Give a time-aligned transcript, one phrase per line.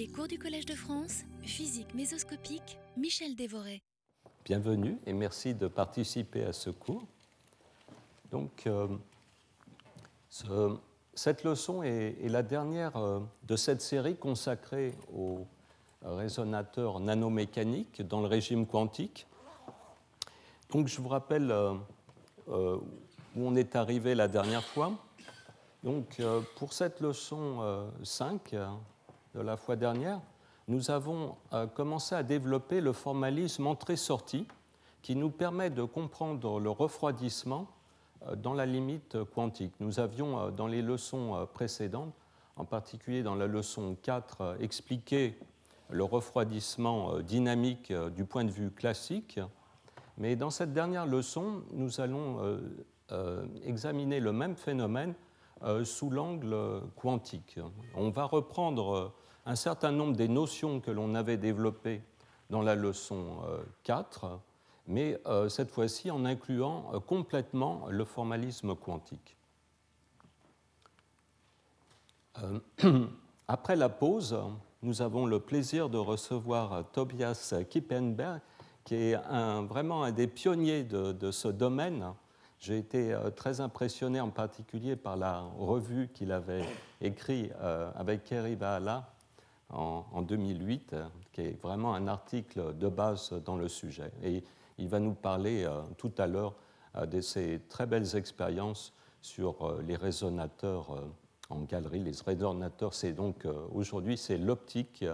[0.00, 3.82] Les cours du Collège de France, physique mésoscopique, Michel Dévoré.
[4.46, 7.04] Bienvenue et merci de participer à ce cours.
[8.30, 8.88] Donc, euh,
[11.12, 15.46] cette leçon est, la dernière euh, de cette série consacrée aux
[16.02, 19.26] résonateurs nanomécaniques dans le régime quantique.
[20.70, 21.74] Donc, je vous rappelle euh,
[22.48, 22.78] où
[23.36, 24.92] on est arrivé la dernière fois.
[25.84, 26.22] Donc,
[26.56, 28.54] pour cette leçon 5
[29.34, 30.20] de la fois dernière,
[30.68, 31.36] nous avons
[31.74, 34.46] commencé à développer le formalisme entrée-sortie
[35.02, 37.66] qui nous permet de comprendre le refroidissement
[38.26, 39.72] euh, dans la limite quantique.
[39.80, 42.14] Nous avions euh, dans les leçons euh, précédentes,
[42.56, 45.38] en particulier dans la leçon 4, expliqué
[45.88, 49.40] le refroidissement dynamique du point de vue classique,
[50.18, 52.60] mais dans cette dernière leçon, nous allons
[53.64, 55.14] examiner le même phénomène
[55.82, 56.54] sous l'angle
[56.94, 57.58] quantique.
[57.96, 59.14] On va reprendre
[59.46, 62.02] un certain nombre des notions que l'on avait développées
[62.50, 63.38] dans la leçon
[63.84, 64.40] 4
[64.90, 69.36] mais euh, cette fois-ci en incluant euh, complètement le formalisme quantique.
[72.42, 72.58] Euh,
[73.48, 74.36] après la pause,
[74.82, 78.40] nous avons le plaisir de recevoir Tobias Kippenberg,
[78.84, 79.16] qui est
[79.68, 82.14] vraiment un des pionniers de, ce domaine.
[82.58, 86.64] J'ai été très impressionné en particulier par la revue qu'il avait
[87.02, 87.52] écrite
[87.94, 89.12] avec Kerry Bahala
[89.72, 90.96] en, en, 2008,
[91.32, 94.10] qui est vraiment un article de base dans le sujet.
[94.22, 94.42] Et
[94.80, 96.54] il va nous parler euh, tout à l'heure
[96.96, 101.04] euh, de ses très belles expériences sur euh, les résonateurs
[101.50, 102.00] en galerie.
[102.00, 105.04] Les résonateurs, c'est donc aujourd'hui c'est l'optique,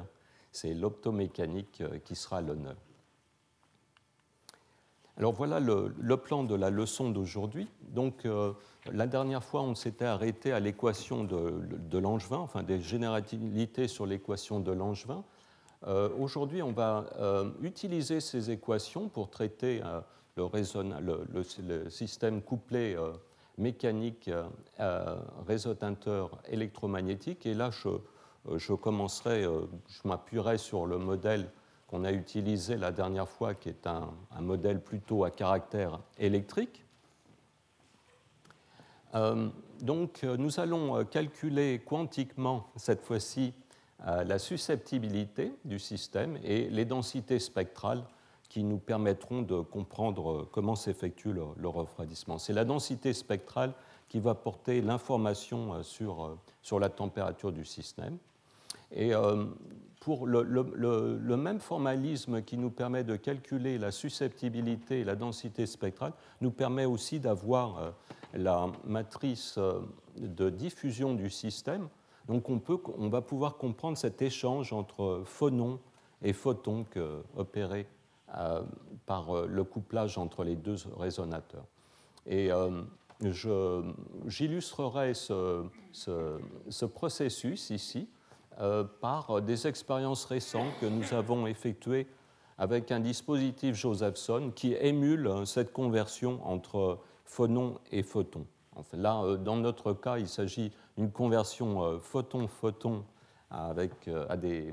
[0.52, 2.76] c'est l'optomécanique qui sera l'honneur.
[5.18, 7.68] Alors voilà le, plan de la leçon d'aujourd'hui.
[7.88, 8.26] Donc
[8.92, 14.60] la dernière fois, on s'était arrêté à l'équation de, Langevin, enfin des généralités sur l'équation
[14.60, 15.24] de Langevin.
[15.86, 20.00] Euh, aujourd'hui, on va euh, utiliser ces équations pour traiter euh,
[20.36, 22.96] le, système couplé
[23.58, 24.30] mécanique
[25.46, 27.46] résonateur électromagnétique.
[27.46, 31.48] Et là, je, commencerai, je m'appuierai sur le modèle
[31.86, 34.10] qu'on a utilisé la dernière fois, qui est un,
[34.40, 36.84] modèle plutôt à caractère électrique.
[39.80, 43.54] donc, nous allons calculer quantiquement, cette fois-ci,
[44.04, 48.04] la susceptibilité du système et les densités spectrales
[48.48, 52.38] qui nous permettront de comprendre comment s'effectue le, refroidissement.
[52.38, 53.74] C'est la densité spectrale
[54.08, 58.18] qui va porter l'information euh, sur, euh, sur la température du système.
[58.92, 59.44] Et euh,
[60.06, 66.12] pour le, même formalisme qui nous permet de calculer la susceptibilité et la densité spectrale
[66.40, 67.92] nous permet aussi d'avoir
[68.32, 69.58] la matrice
[70.16, 71.88] de diffusion du système
[72.28, 75.80] donc on, va pouvoir comprendre cet échange entre phonons
[76.22, 76.84] et photons
[77.36, 77.88] opéré
[78.36, 78.62] euh,
[79.06, 81.66] par euh, le couplage entre les deux résonateurs.
[82.26, 82.82] Et euh,
[84.26, 85.64] j'illustrerai ce,
[86.92, 88.08] processus ici
[89.00, 92.06] par des expériences récentes que nous avons effectuées
[92.58, 98.46] avec un dispositif Josephson qui émule cette conversion entre phonons et photons
[98.92, 103.04] là, euh, dans notre cas, il s'agit d'une conversion euh, photon-photon
[103.50, 104.72] avec euh, à des,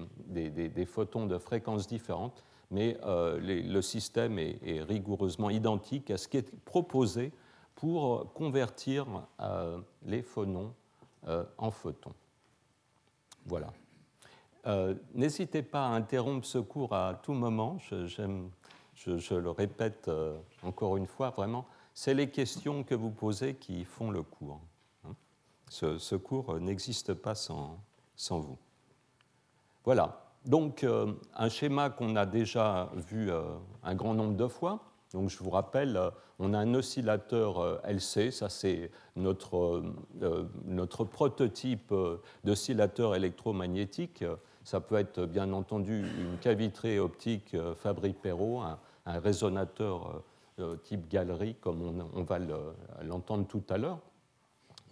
[0.86, 7.32] photons de fréquences différentes, mais le système est, rigoureusement identique à ce qui est proposé
[7.76, 9.06] pour convertir
[10.06, 10.74] les phonons
[11.60, 12.14] en photons.
[13.46, 13.72] Voilà.
[15.14, 17.78] N'hésitez pas à interrompre ce cours à tout moment.
[17.80, 20.10] je le répète
[20.64, 24.60] encore une fois, vraiment, c'est les questions que vous posez qui font le cours.
[25.06, 25.16] Hein.
[25.70, 27.80] Ce, cours n'existe pas sans,
[28.30, 28.58] vous.
[29.84, 30.20] Voilà.
[30.46, 33.44] Donc, euh, un schéma qu'on a déjà vu euh,
[33.84, 34.84] un grand nombre de fois.
[35.14, 36.10] Donc, je vous rappelle, euh,
[36.40, 39.84] on a un oscillateur LC, ça c'est notre,
[40.66, 41.94] notre prototype
[42.44, 44.26] d'oscillateur électromagnétique.
[44.64, 50.24] Ça peut être bien entendu une cavitrée optique Fabry-Perot, un, un, résonateur
[50.84, 52.40] type galerie, comme on, va
[53.04, 54.00] l'entendre tout à l'heure.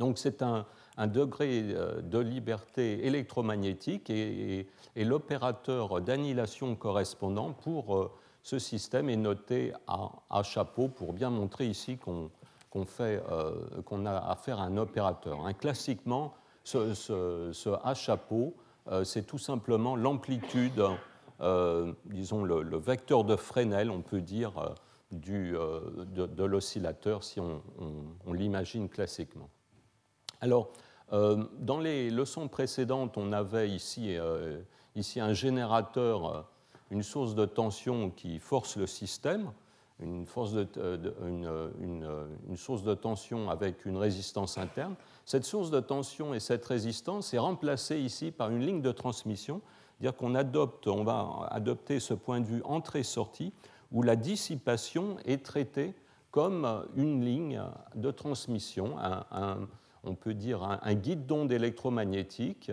[0.01, 0.65] Donc c'est un,
[1.05, 8.11] degré euh, de liberté électromagnétique et, l'opérateur d'annihilation correspondant pour euh,
[8.43, 12.31] ce système est noté à, chapeau pour bien montrer ici qu'on
[12.75, 15.45] euh, qu'on a affaire à un opérateur.
[15.45, 16.33] Hein, classiquement,
[16.63, 18.55] ce, ce, à chapeau,
[19.03, 20.81] c'est tout simplement l'amplitude,
[22.05, 24.73] disons le, vecteur de Fresnel, on peut dire,
[25.11, 27.61] du, euh, de, l'oscillateur si on,
[28.31, 29.49] l'imagine classiquement.
[30.39, 30.71] Alors,
[31.11, 34.15] dans les leçons précédentes, on avait ici,
[34.95, 36.47] ici un générateur,
[36.91, 39.51] une source de tension qui force le système
[40.01, 40.67] une, force de,
[41.71, 44.95] une, source de tension avec une résistance interne.
[45.25, 49.61] Cette source de tension et cette résistance est remplacée ici par une ligne de transmission,
[49.99, 53.53] c'est-à-dire qu'on adopte, on va adopter ce point de vue entrée-sortie,
[53.91, 55.93] où la dissipation est traitée
[56.31, 57.61] comme une ligne
[57.95, 59.67] de transmission, un,
[60.03, 62.71] on peut dire un, guide d'onde électromagnétique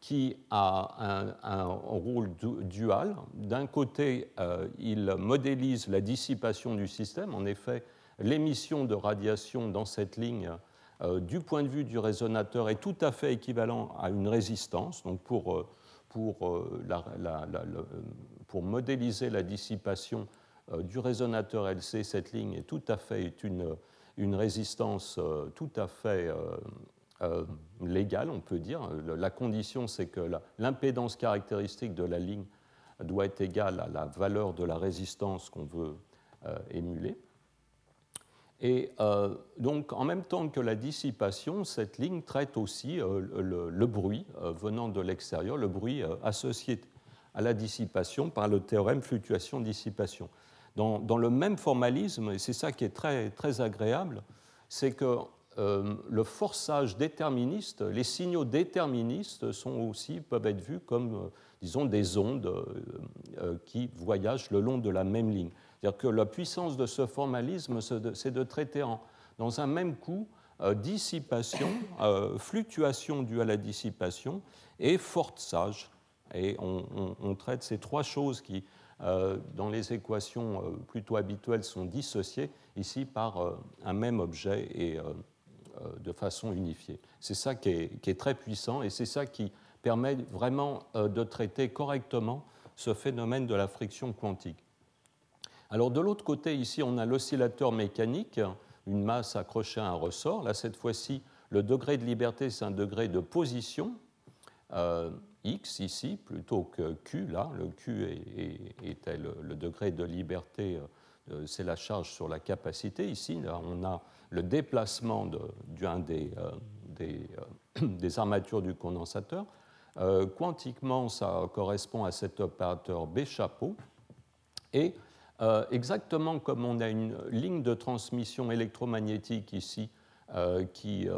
[0.00, 2.30] qui a un, rôle
[2.62, 3.16] dual.
[3.34, 7.34] D'un côté, euh, il modélise la dissipation du système.
[7.34, 7.82] En effet,
[8.18, 10.50] l'émission de radiation dans cette ligne,
[11.02, 15.02] euh, du point de vue du résonateur, est tout à fait équivalent à une résistance.
[15.02, 15.66] Donc pour, euh,
[16.08, 16.36] pour,
[18.46, 20.26] pour modéliser la dissipation
[20.78, 23.76] du résonateur LC, cette ligne est tout à fait une,
[24.16, 25.20] une résistance
[25.54, 26.32] tout à fait
[27.22, 27.44] euh,
[27.80, 28.90] légale, on peut dire.
[29.06, 32.44] La condition, c'est que l'impédance caractéristique de la ligne
[33.02, 35.96] doit être égale à la valeur de la résistance qu'on veut
[36.44, 37.18] euh, émuler.
[38.60, 44.26] Et euh, donc, en même temps que la dissipation, cette ligne traite aussi le, bruit
[44.38, 46.80] venant de l'extérieur, le bruit associé
[47.34, 50.28] à la dissipation par le théorème fluctuation-dissipation.
[50.74, 54.22] Dans, dans, le même formalisme, et c'est ça qui est très, très agréable,
[54.68, 55.18] c'est que euh,
[55.56, 61.28] le forçage déterministe, les signaux déterministes sont aussi, peuvent être vus comme, euh,
[61.62, 62.46] disons, des ondes
[63.38, 65.50] euh, qui voyagent le long de la même ligne.
[65.80, 69.00] C'est-à-dire que la puissance de ce formalisme, c'est de traiter en,
[69.38, 70.28] dans un même coup
[70.76, 71.68] dissipation,
[72.38, 74.40] fluctuation due à la dissipation
[74.78, 75.90] et forçage.
[76.34, 78.64] Et on, traite ces trois choses qui,
[78.98, 85.02] dans les équations plutôt habituelles, sont dissociées ici par un même objet et euh,
[86.00, 86.98] de façon unifiée.
[87.20, 89.52] C'est ça qui est, très puissant et c'est ça qui
[89.82, 92.44] permet vraiment euh, de traiter correctement
[92.74, 94.64] ce phénomène de la friction quantique.
[95.70, 98.40] Alors de l'autre côté, ici, on a l'oscillateur mécanique,
[98.86, 100.42] une masse accrochée à un ressort.
[100.42, 103.94] Là, cette fois-ci, le degré de liberté, c'est un degré de position,
[104.72, 105.10] euh,
[105.44, 107.50] x ici, plutôt que q, là.
[107.56, 108.08] Le q
[108.82, 110.80] était le, degré de liberté,
[111.46, 113.08] c'est la charge sur la capacité.
[113.08, 114.00] Ici, on a
[114.30, 115.26] le déplacement
[115.80, 116.50] d'un des, euh,
[117.00, 117.18] euh,
[117.86, 119.46] des, armatures du condensateur.
[119.98, 123.76] Euh, quantiquement, ça correspond à cet opérateur B chapeau.
[124.72, 124.94] Et
[125.70, 129.90] exactement comme on a une ligne de transmission électromagnétique ici
[130.72, 131.08] qui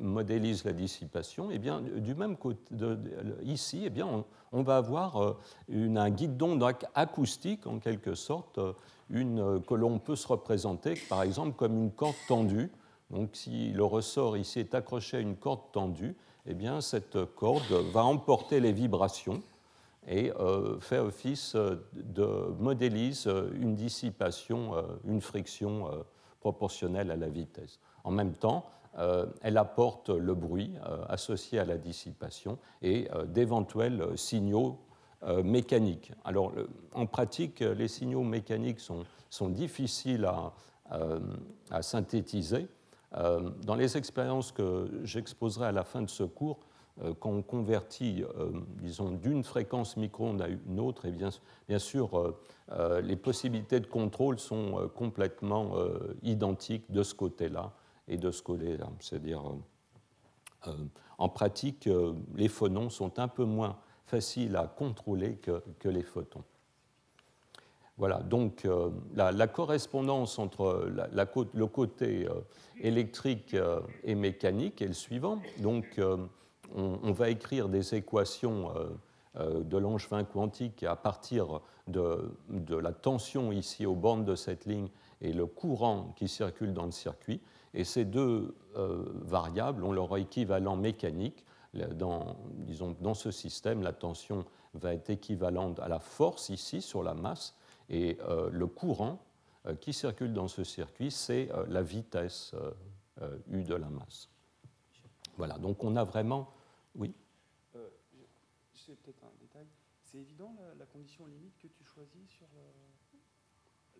[0.00, 2.74] modélise la dissipation, et eh bien, du même côté,
[3.42, 5.36] ici, eh bien, on, va avoir
[5.68, 8.58] une, un guide d'onde acoustique, en quelque sorte,
[9.10, 12.70] une, euh, que l'on peut se représenter par exemple comme une corde tendue.
[13.10, 16.16] Donc si le ressort ici est accroché à une corde tendue,
[16.46, 19.42] eh bien cette corde va emporter les vibrations
[20.06, 21.56] et euh, fait office
[21.94, 25.88] de modélise une dissipation, euh, une friction
[26.40, 27.80] proportionnelle à la vitesse.
[28.04, 28.66] En même temps,
[29.40, 30.74] elle apporte le bruit
[31.08, 34.93] associé à la dissipation et d'éventuels signaux euh,
[35.44, 36.12] mécaniques.
[36.24, 36.52] Alors,
[36.92, 40.52] en pratique, les signaux mécaniques sont, sont difficiles à,
[40.92, 41.18] euh,
[41.70, 42.68] à synthétiser.
[43.16, 46.58] Euh, dans les expériences que j'exposerai à la fin de ce cours,
[47.18, 48.22] quand on convertit,
[48.80, 51.30] disons, d'une fréquence micro-ondes à une autre, et bien,
[51.68, 52.36] bien sûr,
[53.02, 55.74] les possibilités de contrôle sont complètement
[56.22, 57.72] identiques de ce côté-là
[58.06, 58.86] et de ce côté-là.
[59.00, 59.42] C'est-à-dire,
[61.18, 61.88] en pratique,
[62.36, 66.44] les phonons sont un peu moins facile à contrôler que, les photons.
[67.96, 72.40] Voilà, donc euh, la, correspondance entre le côté euh,
[72.80, 75.38] électrique euh, et mécanique est le suivant.
[75.58, 76.00] Donc
[76.74, 78.72] on, va écrire des équations
[79.36, 84.88] de Langevin quantique à partir de, de, la tension ici aux bornes de cette ligne
[85.20, 87.40] et le courant qui circule dans le circuit.
[87.74, 94.44] Et ces deux variables ont leur équivalent mécanique dans, disons, dans ce système, la tension
[94.74, 97.56] va être équivalente à la force ici sur la masse,
[97.88, 99.24] et euh, le courant
[99.66, 102.54] euh, qui circule dans ce circuit, c'est euh, la vitesse
[103.48, 104.28] U de la masse.
[105.36, 106.50] Voilà, donc on a vraiment...
[106.96, 107.14] Oui
[108.72, 109.66] C'est peut-être un détail.
[110.02, 112.46] C'est évident la, condition limite que tu choisis sur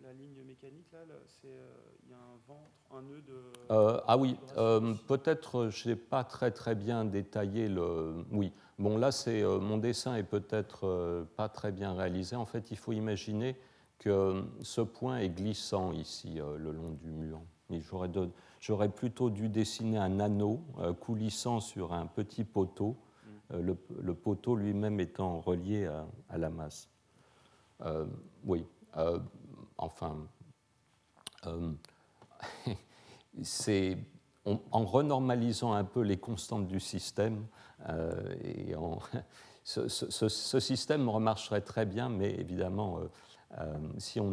[0.05, 1.73] la ligne mécanique, là, c'est, euh,
[2.05, 3.43] il y a un ventre, un nœud de...
[3.71, 8.27] Euh, ah oui, euh, peut-être je n'ai pas très très bien détaillé le...
[8.31, 12.37] Oui, bon là, c'est, mon dessin est peut-être pas très bien réalisé.
[12.37, 13.57] En fait, il faut imaginer
[13.99, 17.41] que ce point est glissant ici, le long du mur.
[17.71, 18.11] J'aurais,
[18.61, 20.61] j'aurais plutôt dû dessiner un anneau
[21.01, 22.97] coulissant sur un petit poteau,
[23.51, 23.75] le,
[24.13, 25.87] poteau lui-même étant relié
[26.29, 26.91] à, la masse.
[28.45, 28.67] oui,
[29.79, 30.17] enfin,
[33.43, 33.99] c'est
[34.45, 37.47] en, renormalisant un peu les constantes du système,
[38.43, 38.99] et en,
[39.65, 43.09] ce, système remarcherait très bien, mais évidemment, euh,
[43.59, 44.31] euh, si on,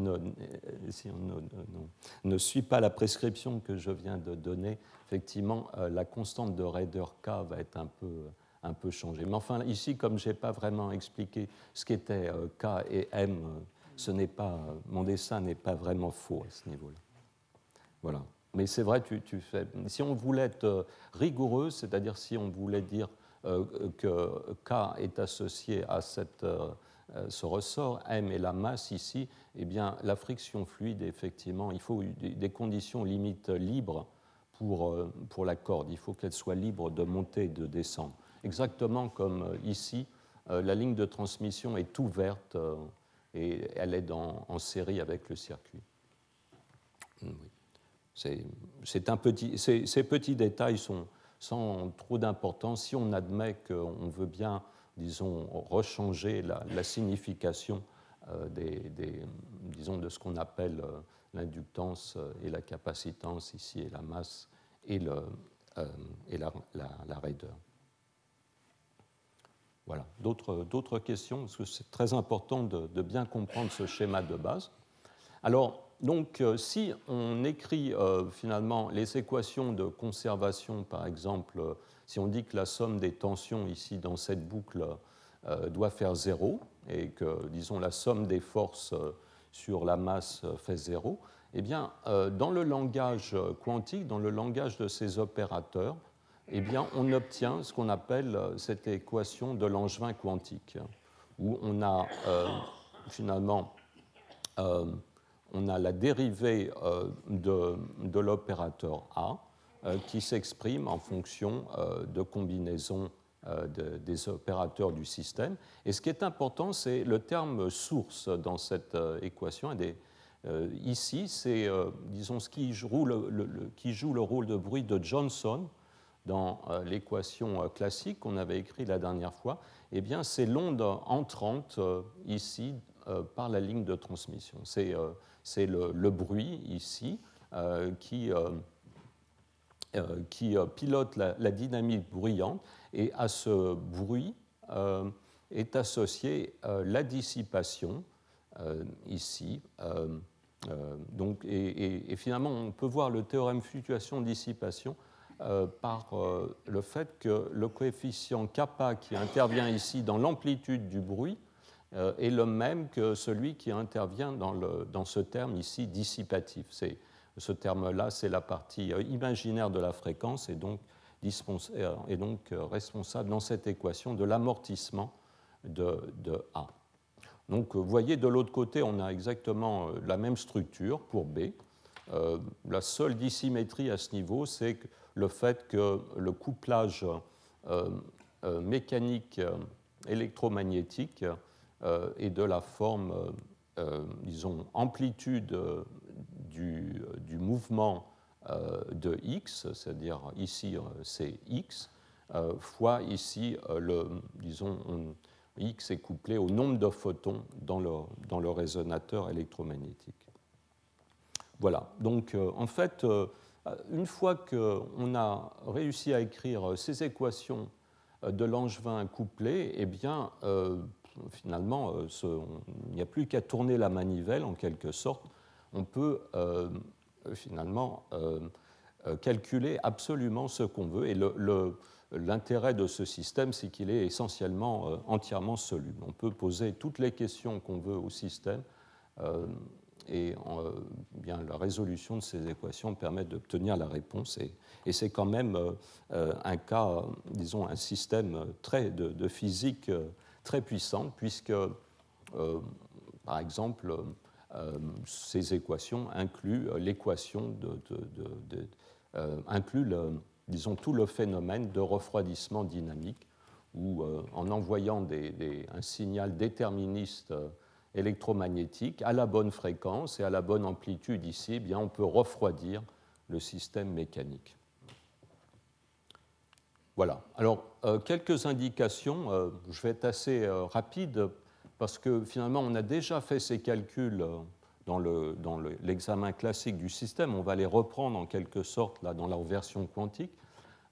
[2.23, 6.63] ne, suit pas la prescription que je viens de donner, effectivement, euh, la constante de
[6.63, 8.25] Raider K va être un peu,
[8.63, 9.25] un peu changée.
[9.25, 13.63] Mais enfin, ici, comme je n'ai pas vraiment expliqué ce qu'étaient K et M,
[14.01, 16.97] ce n'est pas, mon dessin n'est pas vraiment faux à ce niveau-là.
[18.01, 18.23] Voilà.
[18.55, 19.67] Mais c'est vrai, tu, fais.
[19.87, 23.07] Si on voulait être rigoureux, c'est-à-dire si on voulait dire
[23.45, 23.63] euh,
[23.97, 26.69] que K est associé à cette, euh,
[27.29, 32.03] ce ressort, M est la masse ici, eh bien, la friction fluide, effectivement, il faut
[32.03, 34.07] des conditions limites libres
[34.53, 35.89] pour, euh, pour la corde.
[35.91, 38.15] Il faut qu'elle soit libre de monter et de descendre.
[38.43, 40.07] Exactement comme ici,
[40.49, 42.57] la ligne de transmission est ouverte
[43.33, 45.81] et elle est en série avec le circuit.
[48.13, 51.07] C'est un petit, ces, petits détails sont,
[51.39, 54.63] sans trop d'importance si on admet qu'on veut bien,
[54.97, 57.83] disons, rechanger la, signification
[58.29, 60.99] euh, de ce qu'on appelle euh,
[61.33, 64.49] l'inductance et la capacitance ici, et la masse
[64.85, 65.21] et, euh,
[66.27, 66.51] et la,
[67.07, 67.55] la, raideur.
[69.87, 70.05] Voilà.
[70.19, 74.71] D'autres questions Parce que c'est très important de, bien comprendre ce schéma de base.
[75.43, 81.73] Alors, donc, euh, si on écrit euh, finalement les équations de conservation, par exemple, euh,
[82.05, 84.85] si on dit que la somme des tensions ici dans cette boucle
[85.69, 88.93] doit faire zéro, et que, disons, la somme des forces
[89.51, 91.19] sur la masse fait zéro,
[91.55, 95.95] eh bien, dans le langage quantique, dans le langage de ces opérateurs,
[96.51, 100.77] eh bien, on obtient ce qu'on appelle cette équation de Langevin quantique,
[101.39, 102.05] où on a
[103.09, 103.73] finalement
[105.53, 109.37] on a la dérivée euh, de, l'opérateur A
[109.85, 113.09] euh, qui s'exprime en fonction euh, de combinaisons
[114.05, 115.55] des opérateurs du système.
[115.83, 119.75] Et ce qui est important, c'est le terme source dans cette équation.
[120.85, 121.67] ici, c'est,
[122.09, 125.67] disons, ce qui joue le rôle de bruit de Johnson
[126.25, 129.59] dans l'équation classique qu'on avait écrite la dernière fois,
[129.91, 131.79] eh bien, c'est l'onde entrante
[132.25, 132.75] ici
[133.35, 134.59] par la ligne de transmission.
[134.63, 134.95] C'est
[135.43, 137.19] c'est le, bruit ici
[137.53, 138.49] euh, qui, euh,
[139.95, 142.61] euh, qui pilote la, dynamique bruyante
[142.93, 144.35] et à ce bruit
[145.51, 148.03] est associée la dissipation
[149.05, 149.61] ici.
[151.11, 154.95] donc, et, finalement, on peut voir le théorème fluctuation-dissipation
[155.81, 156.11] par
[156.65, 161.37] le fait que le coefficient kappa qui intervient ici dans l'amplitude du bruit
[161.93, 166.65] euh, est le même que celui qui intervient dans, le, dans ce terme ici dissipatif.
[167.37, 170.79] Ce terme-là, c'est la partie euh, imaginaire de la fréquence et donc,
[171.73, 175.11] euh, responsable dans cette équation de l'amortissement
[175.65, 175.99] de,
[176.53, 176.67] A.
[177.49, 181.51] Donc vous voyez, de l'autre côté, on a exactement la même structure pour B.
[182.69, 184.79] la seule dissymétrie à ce niveau, c'est
[185.15, 187.05] le fait que le couplage
[188.43, 189.41] mécanique
[190.07, 191.25] électromagnétique
[191.83, 193.31] euh, et de la forme, euh,
[193.79, 195.57] euh, disons, amplitude
[196.49, 198.07] du, du mouvement
[198.91, 201.91] de x, c'est-à-dire ici c'est x,
[202.59, 205.15] fois ici, le, disons,
[205.57, 207.91] x est couplé au nombre de photons dans le,
[208.29, 210.25] dans le résonateur électromagnétique.
[211.59, 213.05] Voilà, donc en fait,
[213.91, 217.69] une fois qu'on a réussi à écrire ces équations
[218.23, 220.31] de Langevin couplées, eh bien,
[221.29, 222.07] finalement, euh,
[222.89, 225.25] il n'y a plus qu'à tourner la manivelle en quelque sorte.
[225.73, 226.69] On peut euh,
[227.33, 228.39] finalement euh,
[229.21, 231.07] calculer absolument ce qu'on veut.
[231.07, 231.15] Et
[232.11, 236.03] l'intérêt de ce système, c'est qu'il est essentiellement entièrement soluble.
[236.07, 238.63] On peut poser toutes les questions qu'on veut au système.
[240.09, 240.35] Et
[241.13, 244.37] bien, la résolution de ces équations permet d'obtenir la réponse.
[244.37, 245.57] Et, c'est quand même
[246.09, 249.91] un cas, disons, un système très de physique
[250.43, 252.59] très puissante, puisque, euh,
[253.25, 253.95] par exemple,
[254.55, 257.55] euh, ces équations incluent l'équation
[259.15, 259.93] euh, incluent
[260.47, 263.27] disons, tout le phénomène de refroidissement dynamique,
[263.73, 264.03] où
[264.33, 265.07] en envoyant
[265.73, 267.33] un signal déterministe
[267.95, 272.05] électromagnétique à la bonne fréquence et à la bonne amplitude ici, eh bien, on peut
[272.05, 272.81] refroidir
[273.27, 274.57] le système mécanique.
[276.95, 277.21] Voilà.
[277.35, 277.63] Alors,
[278.05, 279.51] quelques indications.
[279.69, 281.29] je vais être assez rapide
[281.77, 284.23] parce que finalement, on a déjà fait ces calculs
[284.85, 287.33] dans l'examen le, dans classique du système.
[287.33, 290.31] On va les reprendre en quelque sorte là, dans leur version quantique.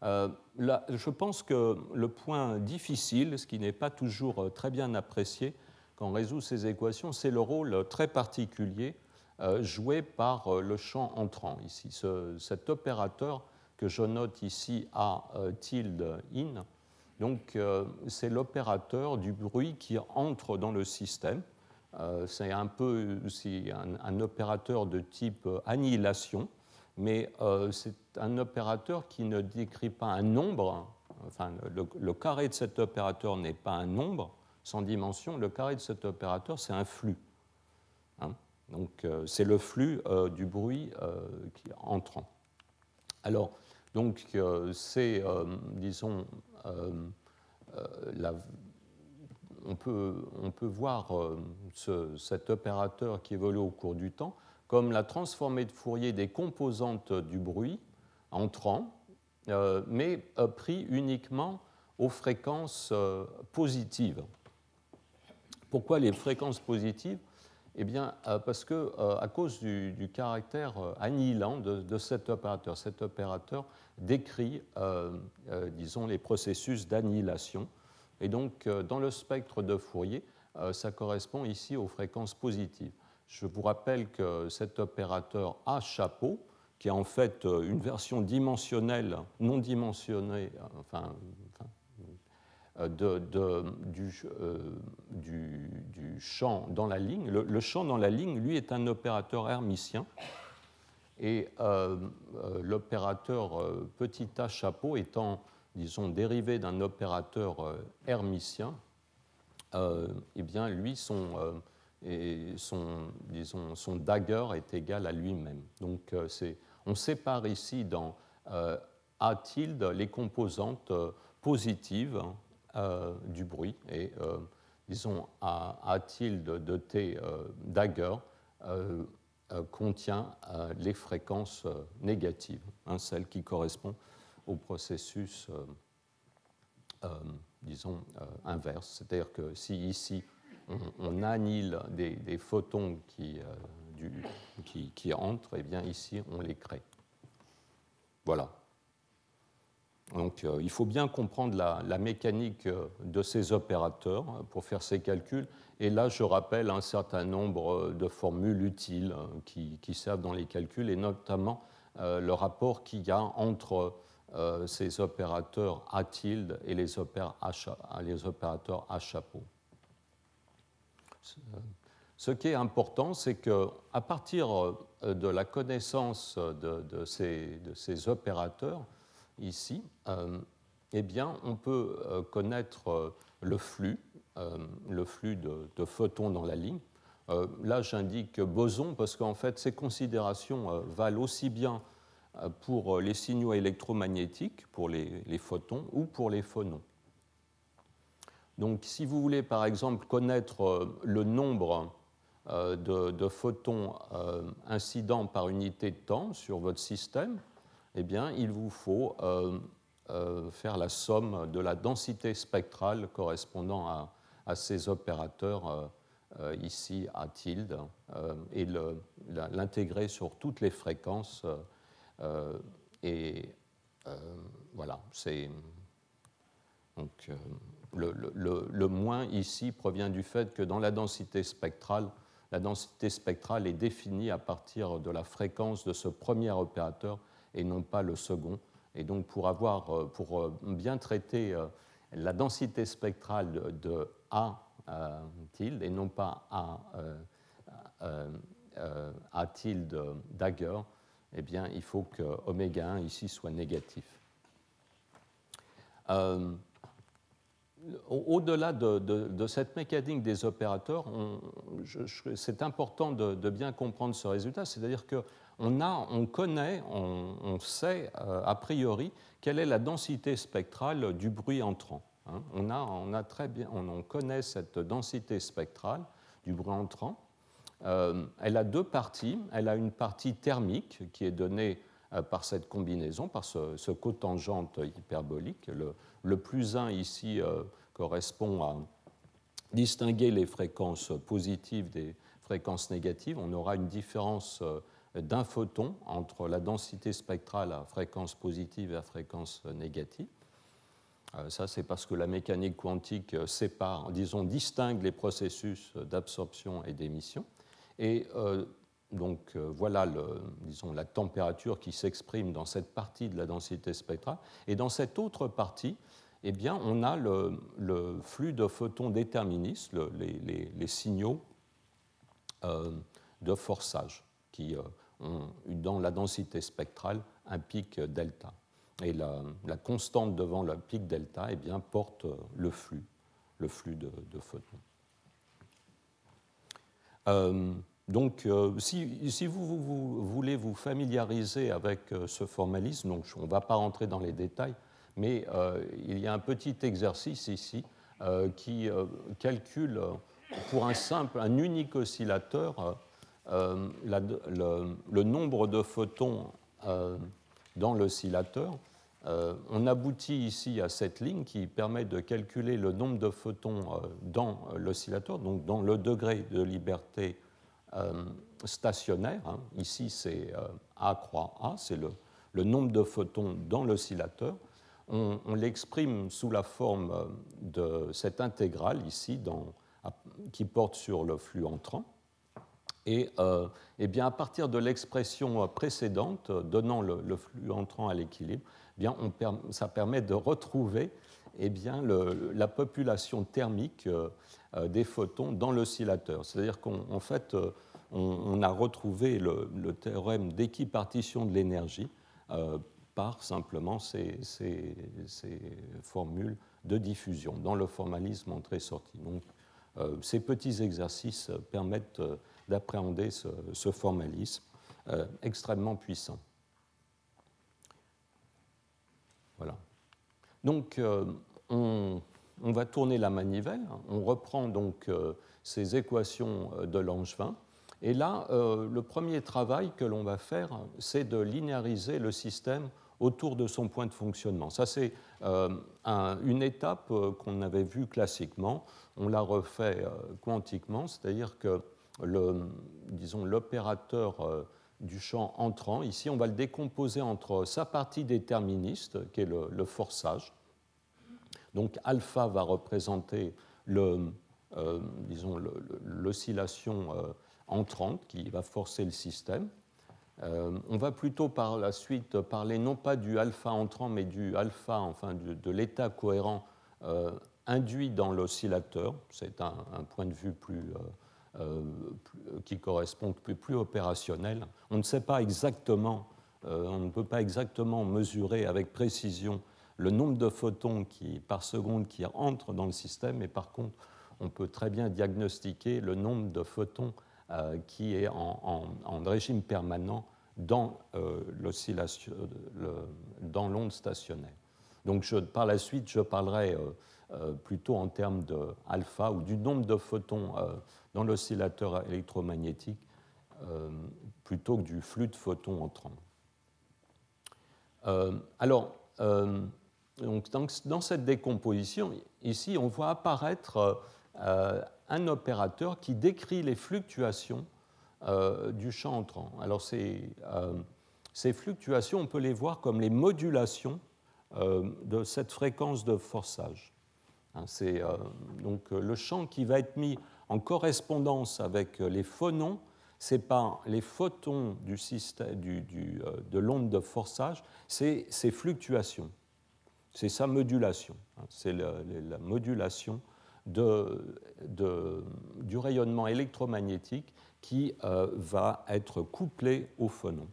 [0.03, 4.71] Euh, là, je pense que le point difficile, ce qui n'est pas toujours euh, très
[4.71, 5.53] bien apprécié
[5.99, 8.95] quand on résout ces équations, c'est le rôle très particulier
[9.41, 11.89] euh, joué par le champ entrant ici.
[12.39, 13.43] cet opérateur
[13.77, 15.25] que je note ici A
[15.59, 16.65] tilde in,
[17.19, 17.57] donc
[18.07, 21.41] c'est l'opérateur du bruit qui entre dans le système.
[22.27, 26.49] c'est un peu un, un, opérateur de type annihilation
[26.99, 30.85] mais euh, c'est un opérateur qui ne décrit pas un nombre,
[31.25, 34.31] enfin le, carré de cet opérateur n'est pas un nombre
[34.69, 37.17] sans dimension, le carré de cet opérateur c'est un flux.
[38.21, 38.33] Hein.
[38.69, 40.91] donc euh, c'est le flux euh, du bruit
[41.53, 42.29] qui entrant.
[43.23, 43.51] Alors,
[43.93, 44.25] donc
[44.71, 45.23] c'est,
[45.73, 46.25] disons,
[49.65, 51.11] on, peut, on, peut, voir
[51.75, 54.37] cet opérateur qui évolue au cours du temps
[54.69, 57.79] comme la transformée de Fourier des composantes du bruit
[58.29, 58.95] entrant,
[59.49, 61.59] euh, mais euh, pris uniquement
[61.97, 64.23] aux fréquences euh, positives.
[65.69, 67.19] Pourquoi les fréquences positives
[67.75, 73.65] Eh bien, parce que à cause du, caractère annihilant de, cet opérateur, cet opérateur
[73.97, 74.61] décrit,
[75.73, 77.67] disons, les processus d'annihilation.
[78.21, 80.23] Et donc, dans le spectre de Fourier,
[80.71, 82.93] ça correspond ici aux fréquences positives.
[83.29, 86.39] Je vous rappelle que cet opérateur A chapeau,
[86.79, 91.13] qui est en fait euh, une version dimensionnelle, non dimensionnée, enfin,
[92.79, 93.71] euh, euh,
[95.11, 97.29] du, du, champ dans la ligne.
[97.29, 100.05] Le, champ dans la ligne, lui, est un opérateur hermitien.
[101.21, 101.49] Et
[102.61, 103.61] l'opérateur
[103.97, 105.43] petit a chapeau étant,
[105.75, 107.75] disons, dérivé d'un opérateur
[108.07, 108.73] hermitien,
[109.73, 111.61] eh bien, lui, son
[112.57, 115.61] son, disons, son dagger est égal à lui-même.
[115.81, 116.27] Donc euh,
[116.85, 118.15] on sépare ici dans
[118.51, 118.77] euh,
[119.19, 122.21] A tilde les composantes euh, positives
[123.25, 124.13] du bruit et
[124.87, 127.17] disons A, A, tilde de T
[127.63, 128.15] dagger
[129.71, 130.35] contient
[130.77, 131.65] les fréquences
[132.01, 133.95] négatives, hein, celles qui correspondent
[134.45, 135.49] au processus
[137.61, 138.03] disons
[138.45, 138.97] inverse.
[138.97, 140.23] C'est-à-dire que si ici
[140.99, 144.09] on, annihile des, photons qui, euh,
[144.95, 146.83] qui, entrent, et eh bien ici on les crée.
[148.25, 148.49] Voilà.
[150.15, 155.01] Donc euh, il faut bien comprendre la, mécanique euh, de ces opérateurs pour faire ces
[155.01, 155.47] calculs.
[155.79, 160.89] Et là, je rappelle un certain nombre de formules utiles qui, servent dans les calculs,
[160.89, 161.63] et notamment
[161.97, 163.93] le rapport qu'il y a entre
[164.65, 167.37] ces opérateurs A tilde et les, opérateurs
[168.89, 169.43] A chapeau.
[172.19, 178.85] Ce qui est important, c'est qu'à partir euh, de la connaissance de, ces, opérateurs,
[179.39, 180.39] ici, euh,
[180.93, 181.03] eh
[181.43, 183.99] on peut euh, connaître le flux,
[184.89, 186.79] le flux de, photons dans la ligne.
[187.61, 191.81] là, j'indique boson parce qu'en fait, ces considérations valent aussi bien
[192.61, 196.81] pour les signaux électromagnétiques, pour les photons, ou pour les phonons.
[198.59, 201.93] Donc si vous voulez par exemple connaître euh, le nombre
[202.49, 207.39] euh, de, photons euh, incidents par unité de temps sur votre système,
[207.95, 209.15] eh bien il vous faut
[210.51, 213.87] faire la somme de la densité spectrale correspondant
[214.45, 215.91] à, ces opérateurs
[216.61, 217.77] ici à tilde
[218.51, 218.65] et
[219.27, 221.45] l'intégrer sur toutes les fréquences.
[223.03, 223.53] et
[224.73, 225.49] voilà, c'est
[227.95, 232.09] le, moins ici provient du fait que dans la densité spectrale,
[232.51, 237.19] la densité spectrale est définie à partir de la fréquence de ce premier opérateur
[237.53, 238.59] et non pas le second.
[238.95, 241.67] Et donc pour, avoir, euh, pour euh, bien traiter euh,
[242.11, 244.65] la densité spectrale de, A
[245.53, 246.79] tilde et non pas A,
[249.53, 250.79] tilde dagger,
[251.33, 254.19] eh bien, il faut que oméga 1 ici soit négatif.
[258.09, 261.05] Au-delà de, cette mécanique des opérateurs,
[262.35, 265.23] c'est important de, bien comprendre ce résultat, c'est-à-dire qu'on
[265.59, 272.01] on connaît, on, sait euh, a priori quelle est la densité spectrale du bruit entrant.
[272.27, 272.41] Hein.
[272.53, 276.03] On, a, on, a, très bien, on, connaît cette densité spectrale
[276.45, 277.19] du bruit entrant.
[277.85, 279.39] Euh, elle a deux parties.
[279.51, 281.81] Elle a une partie thermique qui est donnée
[282.31, 285.69] par cette combinaison, par ce, cotangente hyperbolique.
[286.23, 287.39] Le, plus 1 ici
[287.93, 288.75] correspond à
[289.73, 293.37] distinguer les fréquences positives des fréquences négatives.
[293.37, 294.63] On aura une différence
[295.15, 300.27] d'un photon entre la densité spectrale à fréquence positive et à fréquence négative.
[301.35, 306.83] Euh, ça, c'est parce que la mécanique quantique euh, sépare, disons, distingue les processus d'absorption
[306.85, 307.45] et d'émission.
[307.99, 308.65] Et euh,
[309.11, 310.07] donc, voilà,
[310.61, 314.37] disons, la température qui s'exprime dans cette partie de la densité spectrale.
[314.67, 315.97] Et dans cette autre partie,
[316.43, 321.41] eh bien, on a le, flux de photons déterministes, les, signaux
[322.61, 324.75] de forçage, qui
[325.65, 328.53] dans la densité spectrale, un pic delta.
[329.03, 329.41] Et la,
[329.83, 333.03] constante devant le pic delta eh bien, porte le flux,
[333.59, 334.79] le flux de, photons.
[337.27, 337.73] Euh,
[338.07, 343.61] donc, euh, si, vous, voulez vous familiariser avec euh, ce formalisme, donc on ne va
[343.61, 344.73] pas rentrer dans les détails,
[345.15, 345.45] mais
[346.07, 347.83] il y a un petit exercice ici
[348.55, 348.89] qui
[349.37, 349.99] calcule
[350.69, 352.97] pour un simple, un unique oscillateur,
[353.49, 356.51] le, le, nombre de photons
[357.75, 358.77] dans l'oscillateur
[359.25, 363.79] euh, on aboutit ici à cette ligne qui permet de calculer le nombre de photons
[363.79, 367.37] euh, dans euh, l'oscillateur, donc dans le degré de liberté
[368.65, 369.41] stationnaire.
[369.47, 369.59] Hein.
[369.75, 370.53] Ici, c'est
[370.95, 374.55] A croix A, c'est le, nombre de photons dans l'oscillateur.
[375.07, 379.41] On, l'exprime sous la forme de cette intégrale ici
[380.51, 382.05] qui porte sur le flux entrant.
[383.11, 383.29] Et,
[383.97, 388.63] eh bien, à partir de l'expression précédente donnant le flux entrant à l'équilibre,
[389.71, 391.11] ça permet de retrouver
[391.57, 394.29] eh bien, la population thermique euh,
[394.75, 396.45] euh, des photons dans l'oscillateur.
[396.45, 397.71] C'est-à-dire qu'en fait, euh,
[398.11, 402.09] on, a retrouvé le, théorème d'équipartition de l'énergie
[403.13, 404.39] par simplement ces,
[406.01, 409.19] formules de diffusion dans le formalisme entrée-sortie.
[409.19, 409.43] Donc,
[410.23, 412.21] ces petits exercices permettent
[412.69, 414.63] d'appréhender ce formalisme
[415.41, 416.37] extrêmement puissant.
[419.59, 419.75] Voilà.
[420.63, 421.25] Donc, euh,
[421.69, 422.21] on,
[422.61, 423.81] va tourner la manivelle.
[424.07, 427.55] On reprend donc euh, ces équations euh, de Langevin.
[428.01, 432.87] Et là, le premier travail que l'on va faire, c'est de linéariser le système
[433.19, 434.69] autour de son point de fonctionnement.
[434.69, 435.11] Ça, c'est
[435.43, 438.85] une étape qu'on avait vue classiquement.
[439.17, 440.05] On l'a refait
[440.39, 441.81] quantiquement, c'est-à-dire que
[442.21, 444.65] l'opérateur
[444.99, 446.03] du champ entrant.
[446.03, 450.53] Ici, on va le décomposer entre sa partie déterministe, qui est le, forçage.
[451.73, 453.55] Donc alpha va représenter
[453.85, 454.31] le,
[454.75, 454.99] euh,
[456.03, 457.33] l'oscillation euh,
[457.67, 459.69] entrante qui va forcer le système.
[460.41, 464.55] Euh, on va plutôt par la suite parler non pas du alpha entrant, mais du
[464.55, 466.65] alpha, enfin de, l'état cohérent
[467.69, 469.13] induit dans l'oscillateur.
[469.29, 469.73] C'est un,
[470.09, 470.99] point de vue plus euh,
[472.65, 474.65] qui correspond plus, plus opérationnel.
[474.91, 476.27] On ne sait pas exactement,
[476.65, 479.61] euh, on ne peut pas exactement mesurer avec précision
[479.97, 483.95] le nombre de photons qui, par seconde qui entrent dans le système, mais par contre,
[484.39, 487.13] on peut très bien diagnostiquer le nombre de photons
[487.51, 490.25] euh, qui est en, régime permanent
[490.57, 490.99] dans
[493.53, 494.53] l'onde stationnaire.
[495.05, 496.77] Donc, par la suite, je parlerai
[497.63, 500.53] plutôt en termes de alpha ou du nombre de photons
[501.13, 502.99] dans l'oscillateur électromagnétique
[503.63, 503.89] euh,
[504.43, 506.15] plutôt que du flux de photons entrants.
[508.07, 509.65] Euh, alors, euh,
[510.17, 510.47] donc,
[510.85, 514.01] dans cette décomposition, ici, on voit apparaître
[514.35, 517.65] un opérateur qui décrit les fluctuations
[518.71, 519.51] du champ entrant.
[519.61, 520.33] Alors, ces,
[521.53, 523.99] fluctuations, on peut les voir comme les modulations
[524.55, 526.93] de cette fréquence de forçage.
[527.55, 528.01] Hein, c'est
[528.61, 530.17] donc le champ qui va être mis
[530.49, 532.79] en correspondance avec les phonons,
[533.19, 538.49] ce n'est pas les photons du système, du, euh, de l'onde de forçage, c'est ses
[538.49, 539.29] fluctuations,
[540.13, 541.43] c'est sa modulation, hein.
[541.49, 543.21] c'est la, modulation
[543.65, 544.23] de,
[545.57, 550.47] du rayonnement électromagnétique qui euh, va être couplé au phonon.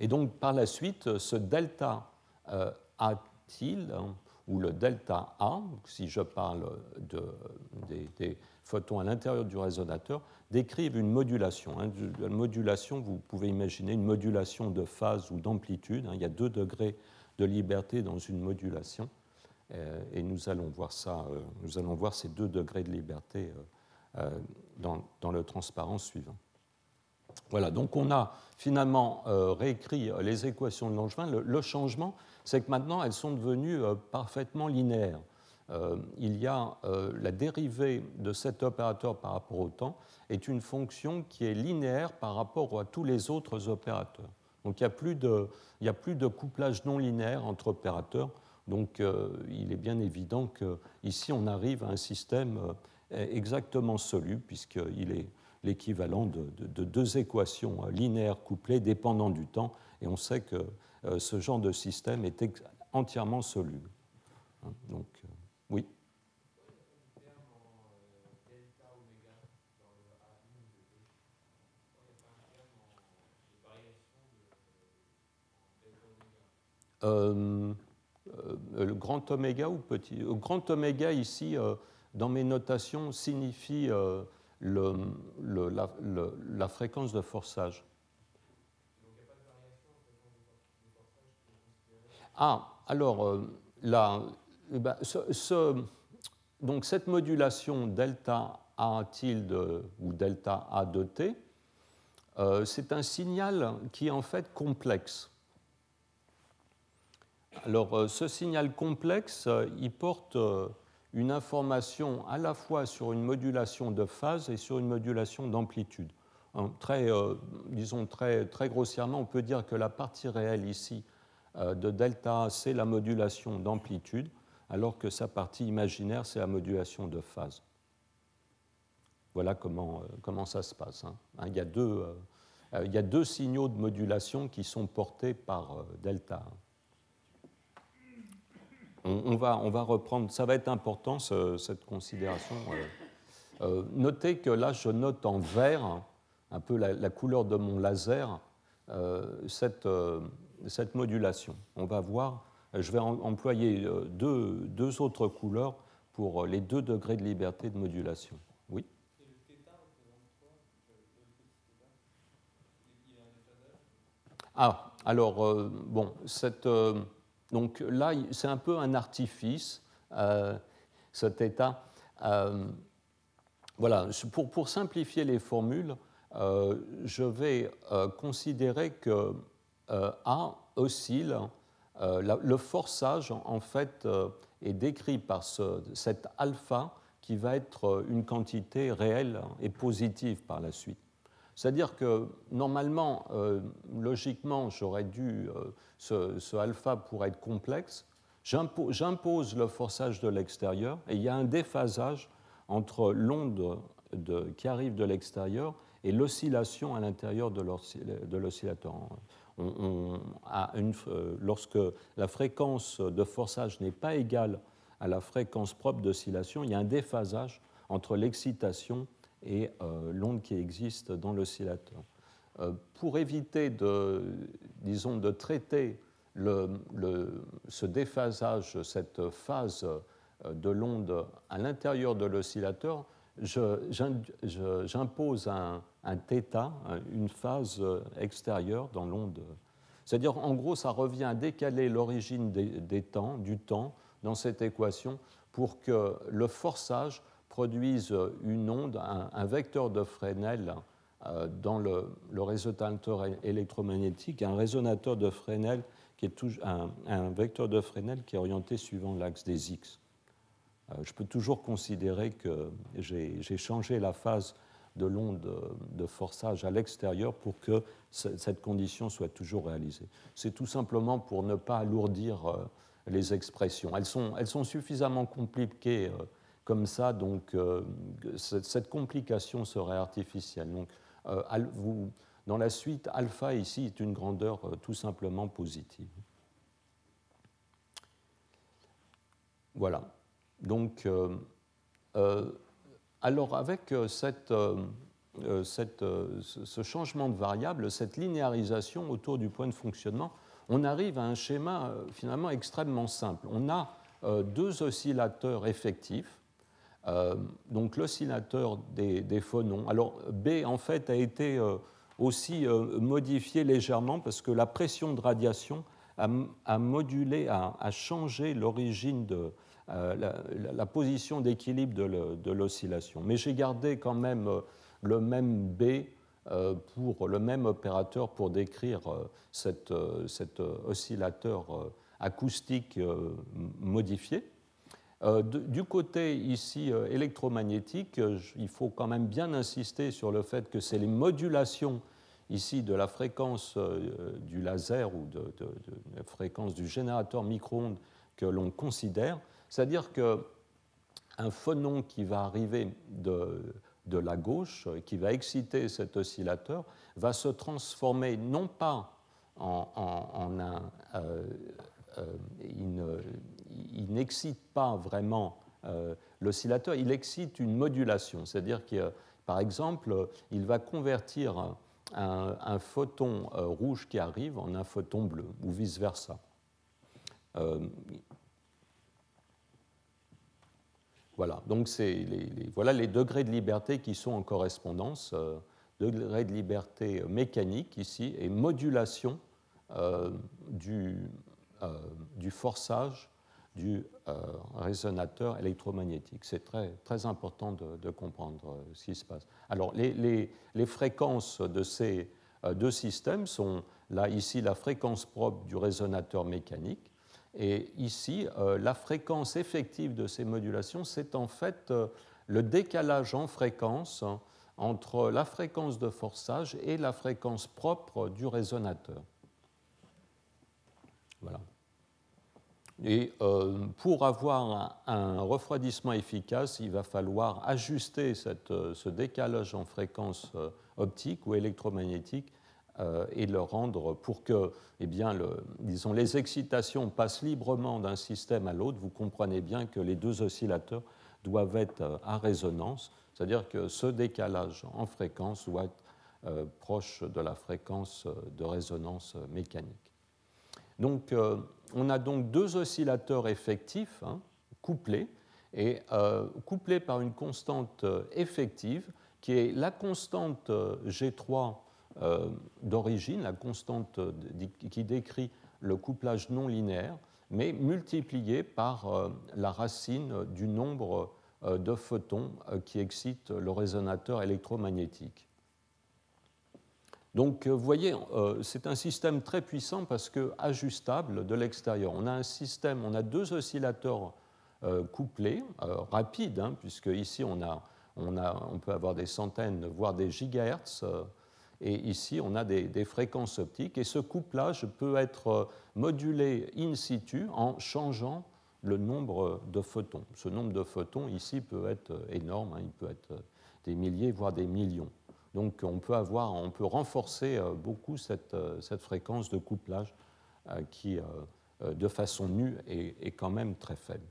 [0.00, 2.10] Et donc par la suite, ce delta
[2.48, 4.14] euh, A-til, hein,
[4.48, 7.22] ou le delta A, si je parle de,
[7.88, 11.78] des, photons à l'intérieur du résonateur, décrivent une modulation.
[11.80, 11.90] Hein.
[12.20, 16.06] Une modulation, vous pouvez imaginer une modulation de phase ou d'amplitude.
[16.06, 16.12] Hein.
[16.14, 16.96] Il y a deux degrés
[17.38, 19.08] de liberté dans une modulation.
[19.74, 23.52] Euh, et nous allons voir ça, euh, nous allons voir ces deux degrés de liberté
[24.18, 24.30] euh,
[24.76, 26.36] dans, le transparent suivant.
[27.48, 31.26] Voilà, donc on a finalement réécrit les équations de Langevin.
[31.26, 35.20] Le, changement, c'est que maintenant elles sont devenues parfaitement linéaires.
[36.18, 39.96] Il y a la dérivée de cet opérateur par rapport au temps
[40.28, 44.28] est une fonction qui est linéaire par rapport à tous les autres opérateurs.
[44.64, 45.48] Donc il n'y a, plus de,
[45.80, 48.30] il a plus de couplage non linéaire entre opérateurs.
[48.68, 52.58] Donc euh, il est bien évident qu'ici on arrive à un système
[53.12, 55.26] euh, exactement soluble puisqu'il est
[55.64, 59.74] l'équivalent de, deux équations linéaires couplées dépendant du temps.
[60.00, 60.64] Et on sait que
[61.04, 62.42] euh, ce genre de système est
[62.92, 63.90] entièrement soluble.
[64.64, 65.06] Hein, donc
[65.72, 65.86] oui.
[77.04, 77.74] Euh,
[78.38, 81.74] euh, le grand oméga ou petit Le grand oméga ici, euh,
[82.14, 83.90] dans mes notations, signifie
[84.60, 85.08] la,
[86.68, 87.84] fréquence de forçage.
[92.36, 93.40] Ah, alors,
[93.82, 94.22] là,
[94.72, 94.96] eh ben,
[96.60, 101.34] donc cette modulation delta A tilde ou delta A de t,
[102.64, 105.32] c'est un signal qui est en fait complexe.
[107.64, 110.68] Alors, euh, ce signal complexe, euh, il porte euh,
[111.12, 116.10] une information à la fois sur une modulation de phase et sur une modulation d'amplitude.
[116.54, 117.08] Hein, très,
[117.68, 121.02] disons très, très, grossièrement, on peut dire que la partie réelle ici
[121.56, 124.28] de delta, c'est la modulation d'amplitude,
[124.72, 127.62] alors que sa partie imaginaire, c'est la modulation de phase.
[129.34, 131.04] Voilà comment, comment ça se passe.
[131.04, 131.14] Hein.
[131.46, 132.04] Il, y a deux,
[132.84, 136.42] il, y a deux, signaux de modulation qui sont portés par delta
[139.04, 142.54] on, va, on, va, reprendre, ça va être important cette considération.
[142.70, 142.84] Euh,
[143.62, 146.02] euh, notez que là, je note en vert,
[146.50, 148.40] un peu la, couleur de mon laser,
[148.90, 149.88] euh, cette,
[150.66, 151.56] cette, modulation.
[151.76, 155.76] On va voir, je vais employer deux, deux, autres couleurs
[156.12, 158.38] pour les deux degrés de liberté de modulation.
[158.68, 158.86] Oui
[164.54, 166.66] Ah, alors, bon, cette
[167.52, 169.82] donc là, c'est un peu un artifice,
[170.12, 170.58] euh,
[171.12, 171.84] cet état.
[172.24, 172.64] Euh,
[173.76, 175.94] voilà, pour, simplifier les formules,
[176.34, 177.70] euh, je vais
[178.18, 179.34] considérer que
[179.88, 181.36] A oscille.
[182.02, 184.06] Le forçage, en fait,
[184.62, 190.72] est décrit par cet alpha qui va être une quantité réelle et positive par la
[190.72, 190.98] suite.
[191.54, 193.60] C'est-à-dire que normalement, euh,
[193.98, 195.48] logiquement, j'aurais dû,
[196.10, 198.06] euh, ce, alpha pour être complexe,
[198.42, 202.28] j'impose le forçage de l'extérieur et il y a un déphasage
[202.68, 203.78] entre l'onde
[204.56, 208.94] qui arrive de l'extérieur et l'oscillation à l'intérieur de l'oscillateur.
[209.58, 210.16] Euh,
[211.40, 211.78] lorsque
[212.16, 214.60] la fréquence de forçage n'est pas égale
[215.00, 219.06] à la fréquence propre d'oscillation, il y a un déphasage entre l'excitation
[219.44, 222.02] et euh, l'onde qui existe dans l'oscillateur.
[222.60, 224.22] Euh, pour éviter de,
[224.82, 225.98] disons, de traiter
[226.34, 229.86] ce déphasage, cette phase
[230.46, 233.04] de l'onde à l'intérieur de l'oscillateur,
[233.40, 236.72] j'impose un, un, θ,
[237.10, 237.82] une phase
[238.18, 239.42] extérieure dans l'onde.
[240.04, 245.18] C'est-à-dire, en gros, ça revient à décaler l'origine des, temps, du temps, dans cette équation,
[245.52, 250.74] pour que le forçage produisent une onde, un, vecteur de Fresnel
[251.26, 255.82] euh, dans le, résonateur électromagnétique, un résonateur de Fresnel
[256.16, 259.98] qui est un, vecteur de Fresnel qui est orienté suivant l'axe des X.
[260.92, 264.54] Euh, je peux toujours considérer que j'ai changé la phase
[264.96, 265.40] de l'onde
[265.92, 270.06] de forçage à l'extérieur pour que cette condition soit toujours réalisée.
[270.34, 272.64] C'est tout simplement pour ne pas alourdir euh,
[273.06, 273.96] les expressions.
[273.96, 276.10] Elles sont, elles sont suffisamment compliquées
[276.64, 277.82] comme ça, donc euh,
[278.36, 280.70] cette complication serait artificielle.
[280.72, 280.88] Donc,
[281.26, 281.42] euh,
[282.46, 286.08] dans la suite, alpha ici est une grandeur euh, tout simplement positive.
[289.74, 290.14] Voilà.
[290.62, 291.08] Donc,
[293.20, 294.54] alors avec cette,
[295.64, 296.04] cette,
[296.40, 300.32] ce changement de variable, cette linéarisation autour du point de fonctionnement,
[300.68, 303.46] on arrive à un schéma finalement extrêmement simple.
[303.50, 303.96] On a
[304.44, 306.42] deux oscillateurs effectifs
[307.08, 307.34] euh,
[307.68, 309.88] donc l'oscillateur des, phonons.
[309.88, 311.76] Alors B en fait a été euh,
[312.18, 315.84] aussi euh, modifié légèrement parce que la pression de radiation
[316.18, 319.52] a, modulé, a, changé l'origine de
[319.88, 323.20] la, position d'équilibre de l'oscillation.
[323.22, 324.48] Mais j'ai gardé quand même
[325.02, 326.04] le même B
[326.94, 329.00] pour le même opérateur pour décrire
[329.52, 329.90] cet
[330.60, 332.98] oscillateur acoustique
[333.80, 334.48] modifié.
[335.44, 338.20] du côté ici électromagnétique,
[338.56, 342.00] il faut quand même bien insister sur le fait que c'est les modulations
[342.52, 343.76] ici de la fréquence
[344.48, 345.52] du laser ou de,
[346.16, 347.96] la fréquence du générateur micro-ondes
[348.36, 349.38] que l'on considère.
[349.72, 356.84] C'est-à-dire qu'un phonon qui va arriver de, de, la gauche, qui va exciter cet oscillateur,
[357.16, 359.16] va se transformer non pas
[359.56, 360.82] en, un...
[361.14, 361.44] Euh,
[362.18, 363.22] euh,
[363.88, 365.56] il n'excite pas vraiment
[365.86, 368.44] euh, l'oscillateur, il excite une modulation.
[368.44, 369.10] C'est-à-dire que,
[369.46, 371.74] par exemple, il va convertir
[372.12, 376.38] un, photon rouge qui arrive en un photon bleu, ou vice-versa.
[381.36, 385.58] Voilà, donc les, voilà les degrés de liberté qui sont en correspondance, euh,
[385.98, 389.38] degré de liberté mécanique ici et modulation
[389.96, 390.30] euh,
[390.68, 391.30] du,
[391.82, 391.96] euh,
[392.36, 393.30] du, forçage
[393.74, 394.04] du
[394.74, 396.44] résonateur électromagnétique.
[396.44, 399.46] C'est très, important de, comprendre ce qui se passe.
[399.70, 402.30] Alors les, les, les fréquences de ces
[402.74, 407.11] deux systèmes sont là ici la fréquence propre du résonateur mécanique
[407.54, 412.06] et ici, euh, la fréquence effective de ces modulations, c'est en fait euh,
[412.46, 414.24] le décalage en fréquence
[414.78, 419.22] entre la fréquence de forçage et la fréquence propre du résonateur.
[421.42, 421.60] Voilà.
[423.04, 430.52] Et euh, pour avoir un, refroidissement efficace, il va falloir ajuster ce décalage en fréquence
[430.96, 432.52] optique ou électromagnétique
[433.34, 434.70] et le rendre pour que
[435.02, 438.98] eh bien, le, disons, les excitations passent librement d'un système à l'autre.
[439.00, 441.02] Vous comprenez bien que les deux oscillateurs
[441.42, 446.04] doivent être euh, à résonance, c'est-à-dire que ce décalage en fréquence doit être
[446.44, 450.12] euh, proche de la fréquence de résonance mécanique.
[451.00, 451.34] Donc,
[451.94, 454.40] on a donc deux oscillateurs effectifs hein,
[454.82, 455.26] couplés
[455.74, 456.00] et
[456.64, 461.74] couplés par une constante effective qui est la constante G3
[462.20, 462.50] euh,
[462.82, 464.20] d'origine, la constante
[464.90, 467.16] qui décrit le couplage non linéaire,
[467.50, 471.30] mais multipliée par euh, la racine du nombre
[471.64, 472.50] euh, de photons
[472.84, 475.48] qui excitent le résonateur électromagnétique.
[477.34, 478.14] Donc, vous voyez,
[478.60, 482.12] c'est un système très puissant parce que ajustable de l'extérieur.
[482.14, 484.34] On a un système, on a deux oscillateurs
[485.12, 487.58] couplés, rapides, hein, puisque ici on,
[488.80, 491.06] peut avoir des centaines, voire des gigahertz
[491.84, 493.98] et ici, on a des, fréquences optiques.
[493.98, 495.64] Et ce couplage peut être euh,
[495.96, 498.44] modulé in situ en changeant
[498.82, 500.24] le nombre de photons.
[500.34, 502.82] Ce nombre de photons ici peut être euh, énorme, hein.
[502.82, 503.38] il peut être euh,
[503.84, 505.10] des milliers, voire des millions.
[505.54, 510.14] Donc on peut, avoir, on peut renforcer beaucoup cette, cette fréquence de couplage
[510.90, 511.18] qui,
[511.84, 514.24] de façon nue, est quand même très faible.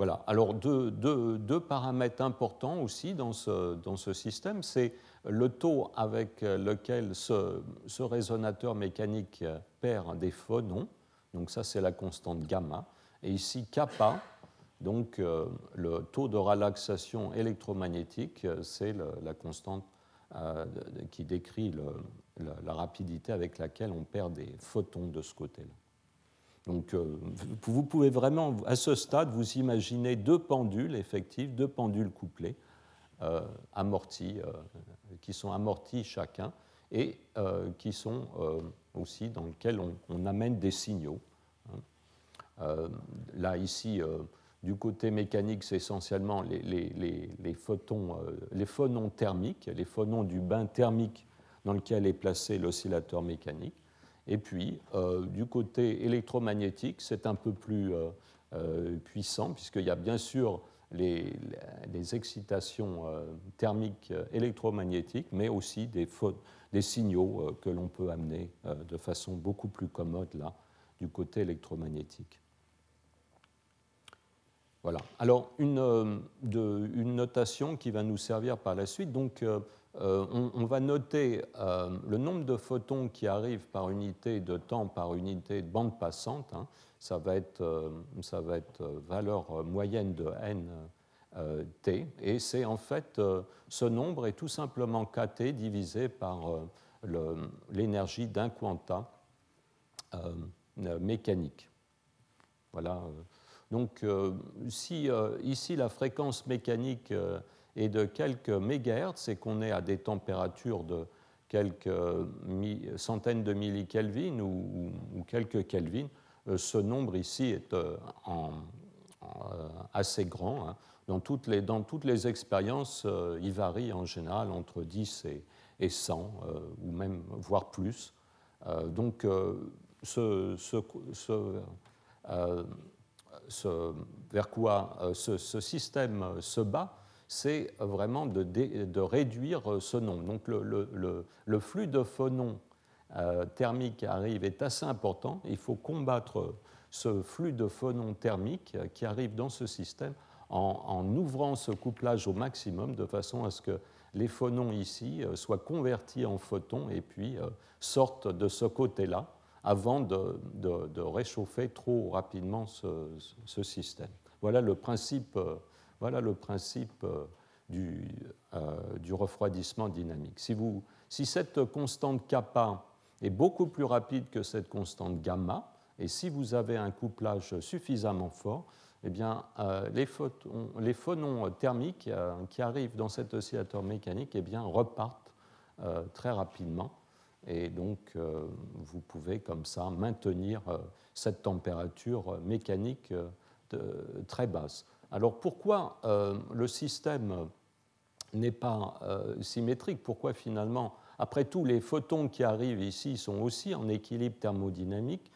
[0.00, 0.22] Voilà.
[0.26, 4.94] Alors, deux, paramètres importants aussi dans ce, système, c'est
[5.26, 7.60] le taux avec lequel ce,
[8.02, 9.44] résonateur mécanique
[9.82, 10.88] perd des phonons.
[11.34, 12.86] Donc, ça, c'est la constante gamma.
[13.22, 14.22] Et ici, kappa,
[14.80, 19.84] donc euh, le taux de relaxation électromagnétique, c'est la constante
[20.34, 20.64] euh,
[21.10, 21.74] qui décrit
[22.38, 25.79] la rapidité avec laquelle on perd des photons de ce côté-là.
[26.70, 27.16] Donc euh,
[27.62, 32.54] vous pouvez vraiment, à ce stade, vous imaginer deux pendules effectives, deux pendules couplées,
[33.22, 33.40] euh,
[33.72, 34.52] amortis, euh,
[35.20, 36.52] qui sont amortis chacun,
[36.92, 37.18] et
[37.78, 38.26] qui sont
[38.94, 39.78] aussi dans lesquels
[40.08, 41.20] on, amène des signaux.
[41.68, 42.88] Hein.
[43.34, 44.00] là, ici,
[44.64, 48.16] du côté mécanique, c'est essentiellement les, photons,
[48.50, 51.28] les phonons thermiques, les phonons du bain thermique
[51.64, 53.79] dans lequel est placé l'oscillateur mécanique.
[54.30, 58.10] Et puis, euh, du côté électromagnétique, c'est un peu plus euh,
[58.52, 60.62] euh, puissant, puisqu'il y a bien sûr
[60.92, 61.32] les,
[62.12, 63.04] excitations
[63.56, 66.08] thermiques électromagnétiques, mais aussi des,
[66.80, 70.52] signaux que l'on peut amener de façon beaucoup plus commode là,
[71.00, 72.40] du côté électromagnétique.
[74.82, 74.98] Voilà.
[75.20, 79.12] Alors, une, une, notation qui va nous servir par la suite.
[79.12, 79.44] Donc,
[79.96, 80.24] euh,
[80.54, 85.14] on, va noter euh, le nombre de photons qui arrivent par unité de temps, par
[85.14, 86.54] unité de bande passante.
[86.54, 86.68] Hein.
[87.00, 87.90] Ça va être, euh,
[88.22, 90.70] ça va être valeur moyenne de n
[91.82, 92.06] t.
[92.22, 93.20] Et c'est en fait,
[93.68, 96.40] ce nombre est tout simplement kt divisé par
[97.70, 99.08] l'énergie d'un quanta
[100.76, 101.70] mécanique.
[102.72, 103.00] Voilà.
[103.70, 104.04] Donc,
[104.68, 105.08] si
[105.44, 107.14] ici la fréquence mécanique
[107.76, 111.06] et de quelques mégahertz et qu'on est à des températures de
[111.48, 111.90] quelques
[112.96, 114.92] centaines de millikelvin ou,
[115.26, 116.06] quelques kelvin,
[116.56, 117.74] ce nombre ici est
[119.92, 120.68] assez grand.
[120.68, 120.76] Hein.
[121.08, 123.04] Dans, toutes les, dans toutes les expériences,
[123.40, 125.44] il varie en général entre 10 et,
[125.80, 126.30] et 100,
[126.84, 128.14] ou même voire plus.
[128.86, 129.24] donc,
[133.66, 133.92] euh,
[134.30, 136.96] vers quoi euh, ce, système se bat,
[137.32, 140.24] c'est vraiment de, réduire ce nombre.
[140.24, 142.58] Donc le, flux de phonons
[143.14, 145.40] euh, thermiques qui arrive est assez important.
[145.44, 146.56] Il faut combattre
[146.90, 150.12] ce flux de phonons thermiques qui arrive dans ce système
[150.48, 153.78] en, ouvrant ce couplage au maximum de façon à ce que
[154.14, 157.36] les phonons ici soient convertis en photons et puis
[157.78, 159.28] sortent de ce côté-là
[159.62, 164.10] avant de, réchauffer trop rapidement ce, système.
[164.42, 165.56] Voilà le principe, euh,
[166.00, 167.26] voilà le principe euh,
[167.68, 168.08] du,
[168.54, 170.38] euh, du, refroidissement dynamique.
[170.40, 172.84] Si, vous, si cette constante kappa
[173.22, 178.30] est beaucoup plus rapide que cette constante gamma, et si vous avez un couplage suffisamment
[178.30, 178.66] fort,
[179.04, 179.44] eh bien,
[179.94, 182.10] les, photons, les, phonons thermiques
[182.50, 185.32] qui arrivent dans cet oscillateur mécanique eh bien, repartent
[186.12, 187.00] très rapidement
[187.46, 190.78] et donc euh, vous pouvez comme ça maintenir euh,
[191.14, 194.84] cette température mécanique euh, très basse.
[195.12, 196.00] Alors pourquoi
[196.52, 197.48] le système
[198.32, 199.00] n'est pas
[199.40, 200.02] symétrique?
[200.02, 205.30] Pourquoi finalement, après tout, les photons qui arrivent ici sont aussi en équilibre thermodynamique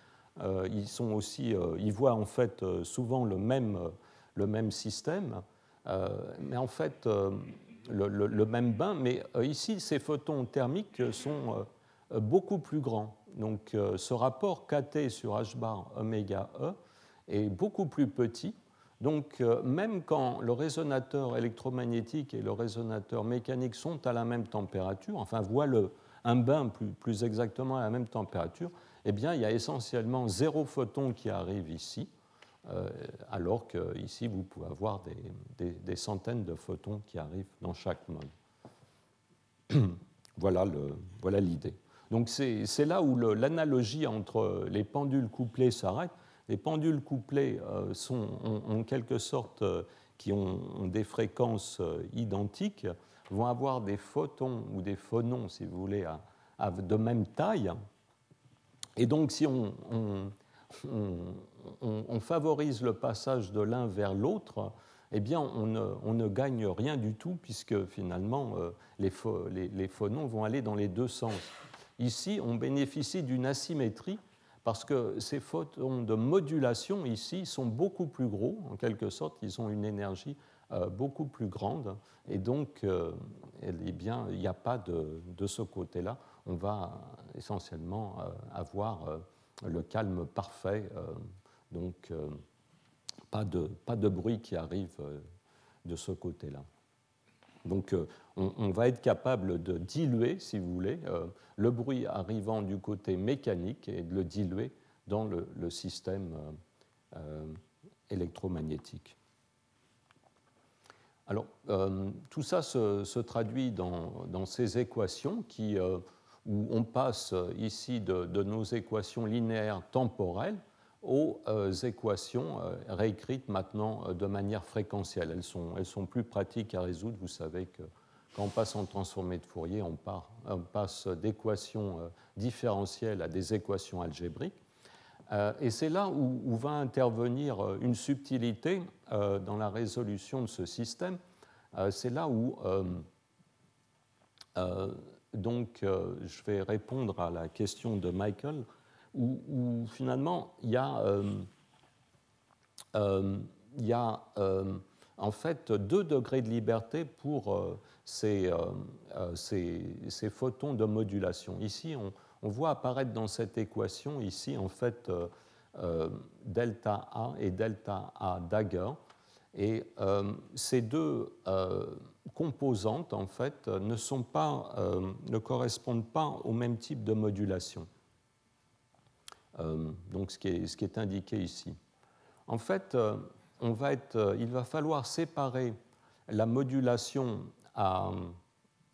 [0.71, 3.79] ils, sont aussi, ils voient en fait souvent le même,
[4.35, 5.43] le même système,
[6.41, 7.09] mais en fait
[7.91, 8.95] le, le même bain.
[8.95, 11.67] Mais ici, ces photons thermiques sont
[12.13, 13.17] euh, beaucoup plus grand.
[13.37, 16.73] Donc euh, ce rapport KT sur H bar oméga E
[17.29, 18.55] est beaucoup plus petit.
[19.01, 24.47] Donc euh, même quand le résonateur électromagnétique et le résonateur mécanique sont à la même
[24.47, 25.69] température, enfin voient
[26.25, 26.71] un bain
[27.01, 28.71] plus, exactement à la même température,
[29.05, 32.09] eh bien il y a essentiellement zéro photon qui arrive ici,
[33.31, 35.03] alors qu'ici vous pouvez avoir
[35.59, 38.25] des, centaines de photons qui arrivent dans chaque mode.
[40.39, 40.65] voilà
[41.41, 41.75] l'idée.
[42.11, 46.13] Donc c'est là où l'analogie entre les pendules couplées s'arrête.
[46.49, 49.83] Les pendules couplées euh, sont en, quelque sorte euh,
[50.19, 52.87] qui ont, des fréquences euh, identiques,
[53.31, 56.07] vont avoir des photons ou des phonons, si vous voulez,
[56.61, 57.73] de même taille.
[58.97, 59.73] Et donc si on,
[62.21, 64.73] favorise le passage de l'un vers l'autre,
[65.13, 65.67] eh bien, on
[66.13, 68.57] ne, gagne rien du tout, puisque finalement,
[68.99, 69.09] les
[69.89, 71.33] phonons vont aller dans les deux sens.
[71.99, 74.19] Ici, on bénéficie d'une asymétrie
[74.65, 79.61] parce que ces photons de modulation ici sont beaucoup plus gros, en quelque sorte, ils
[79.61, 80.37] ont une énergie
[80.73, 81.97] euh, beaucoup plus grande,
[82.29, 83.13] et donc euh,
[83.63, 86.99] eh il n'y a pas de, ce côté-là, on va
[87.35, 89.21] essentiellement euh, avoir
[89.67, 90.91] le calme parfait,
[91.71, 92.13] donc
[93.31, 94.97] pas de, pas de bruit qui arrive
[95.85, 96.65] de ce côté-là.
[97.65, 98.07] Donc euh,
[98.37, 103.17] on, va être capable de diluer, si vous voulez, euh, le bruit arrivant du côté
[103.17, 104.73] mécanique et de le diluer
[105.07, 106.35] dans le, système
[107.17, 107.47] euh,
[108.11, 109.17] électromagnétique.
[111.27, 111.47] Alors,
[112.29, 115.43] tout ça se, traduit dans, ces équations
[116.45, 120.59] où on passe ici de nos équations linéaires temporelles
[121.05, 125.31] aux euh, équations euh, réécrites maintenant euh, de manière fréquentielle.
[125.31, 127.17] Elles sont, elles sont plus pratiques à résoudre.
[127.21, 127.83] Vous savez que
[128.35, 129.97] quand on passe en transformé de Fourier, on,
[130.73, 134.61] passe d'équations différentielles à des équations algébriques.
[135.61, 138.83] Et c'est là où, va intervenir une subtilité
[139.13, 141.17] dans la résolution de ce système.
[141.91, 142.59] C'est là où,
[145.33, 148.65] donc, je vais répondre à la question de Michael
[149.15, 151.39] où, finalement il y a, euh,
[152.97, 153.39] euh,
[154.39, 154.79] euh,
[155.17, 158.51] en fait deux degrés de liberté pour ces,
[160.31, 161.59] photons de modulation.
[161.61, 162.13] Ici, on,
[162.49, 165.11] voit apparaître dans cette équation, ici, en fait,
[166.45, 168.91] delta A et delta A dagger.
[169.57, 169.85] Et
[170.55, 171.33] ces deux
[172.35, 177.87] composantes, en fait, ne correspondent pas au même type de modulation.
[179.61, 181.75] Euh, donc ce qui, est, indiqué ici.
[182.47, 183.17] En fait, euh,
[183.63, 185.75] euh, il va falloir séparer
[186.29, 187.41] la modulation
[187.75, 188.11] à,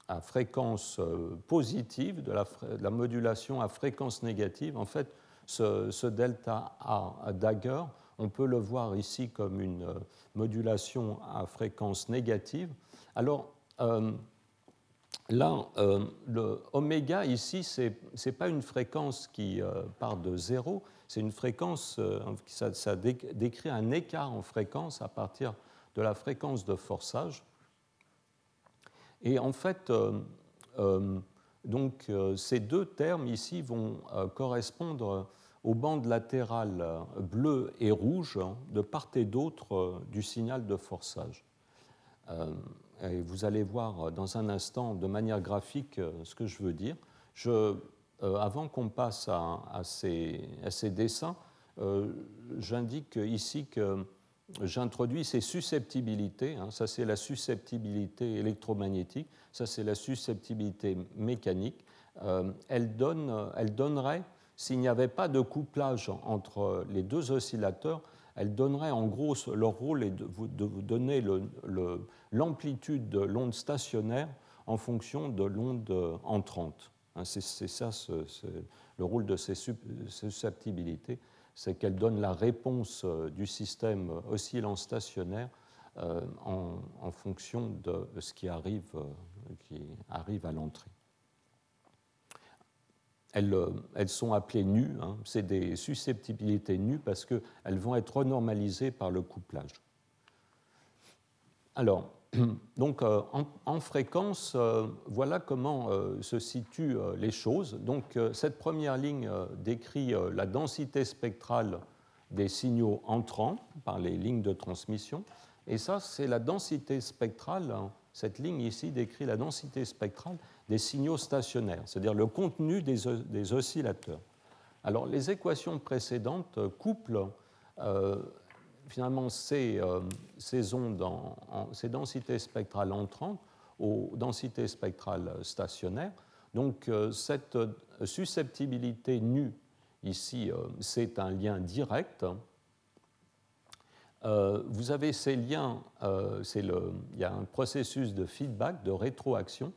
[0.09, 1.01] à fréquence
[1.47, 2.45] positive de la,
[2.81, 4.77] la, modulation à fréquence négative.
[4.77, 5.13] En fait,
[5.47, 7.83] ce, delta A dagger,
[8.19, 9.87] on peut le voir ici comme une
[10.35, 12.73] modulation à fréquence négative.
[13.15, 13.53] Alors,
[15.31, 15.67] là,
[16.27, 19.61] le oméga ici, ce n'est pas une fréquence qui
[19.99, 22.01] part de zéro, c'est une fréquence,
[22.47, 25.55] ça, ça, décrit un écart en fréquence à partir
[25.95, 27.43] de la fréquence de forçage.
[29.23, 29.91] Et en fait,
[31.65, 35.29] donc, euh, ces deux termes ici vont euh, correspondre
[35.63, 38.39] aux bandes latérales euh, bleues et rouges
[38.71, 41.45] de part et d'autre du signal de forçage.
[43.25, 46.97] Vous allez voir dans un instant de manière graphique ce que je veux dire.
[47.35, 47.75] Je,
[48.23, 51.37] avant qu'on passe à, ces, dessins,
[52.59, 54.05] j'indique ici que
[54.63, 56.57] j'introduis ces susceptibilités.
[56.57, 56.71] Hein.
[56.71, 59.29] ça, c'est la susceptibilité électromagnétique.
[59.53, 61.85] Ça, c'est la susceptibilité mécanique.
[62.23, 64.23] Euh, elle donnerait,
[64.57, 68.03] s'il n'y avait pas de couplage entre les deux oscillateurs,
[68.41, 71.23] elle donnerait en gros leur rôle est de vous, donner
[72.33, 74.29] l'amplitude de l'onde stationnaire
[74.67, 76.91] en fonction de l'onde entrante.
[77.17, 77.91] Hein, c'est ça
[78.99, 81.19] le rôle de ces susceptibilités
[81.55, 85.51] c'est qu'elle donne la réponse euh, du système oscillant stationnaire
[85.99, 89.05] euh, en, fonction de ce qui arrive, euh,
[89.59, 90.91] qui arrive à l'entrée.
[93.33, 93.55] Elles,
[93.95, 95.17] elles, sont appelées nues, hein.
[95.25, 99.71] c'est des susceptibilités nues parce qu'elles vont être renormalisées par le couplage.
[101.77, 102.13] Alors,
[102.77, 103.23] donc euh,
[103.67, 107.79] en, fréquence, euh, voilà comment euh, se situent les choses.
[107.81, 111.81] Donc cette première ligne décrit la densité spectrale
[112.31, 115.25] des signaux entrants par les lignes de transmission.
[115.67, 117.71] Et ça, c'est la densité spectrale.
[117.71, 117.91] Hein.
[118.13, 120.37] Cette ligne ici décrit la densité spectrale
[120.71, 124.21] des signaux stationnaires, c'est-à-dire le contenu des, oscillateurs.
[124.85, 127.27] Alors les équations précédentes couplent
[128.91, 130.01] finalement ces, euh,
[130.73, 131.05] ondes,
[131.73, 133.41] ces densités spectrales entrantes
[133.81, 136.13] aux densités spectrales stationnaires.
[136.55, 137.59] Donc euh, cette
[138.05, 139.53] susceptibilité nue,
[140.05, 142.25] ici, euh, c'est un lien direct.
[144.23, 149.73] vous avez ces liens, le, il y a un processus de feedback, de rétroaction.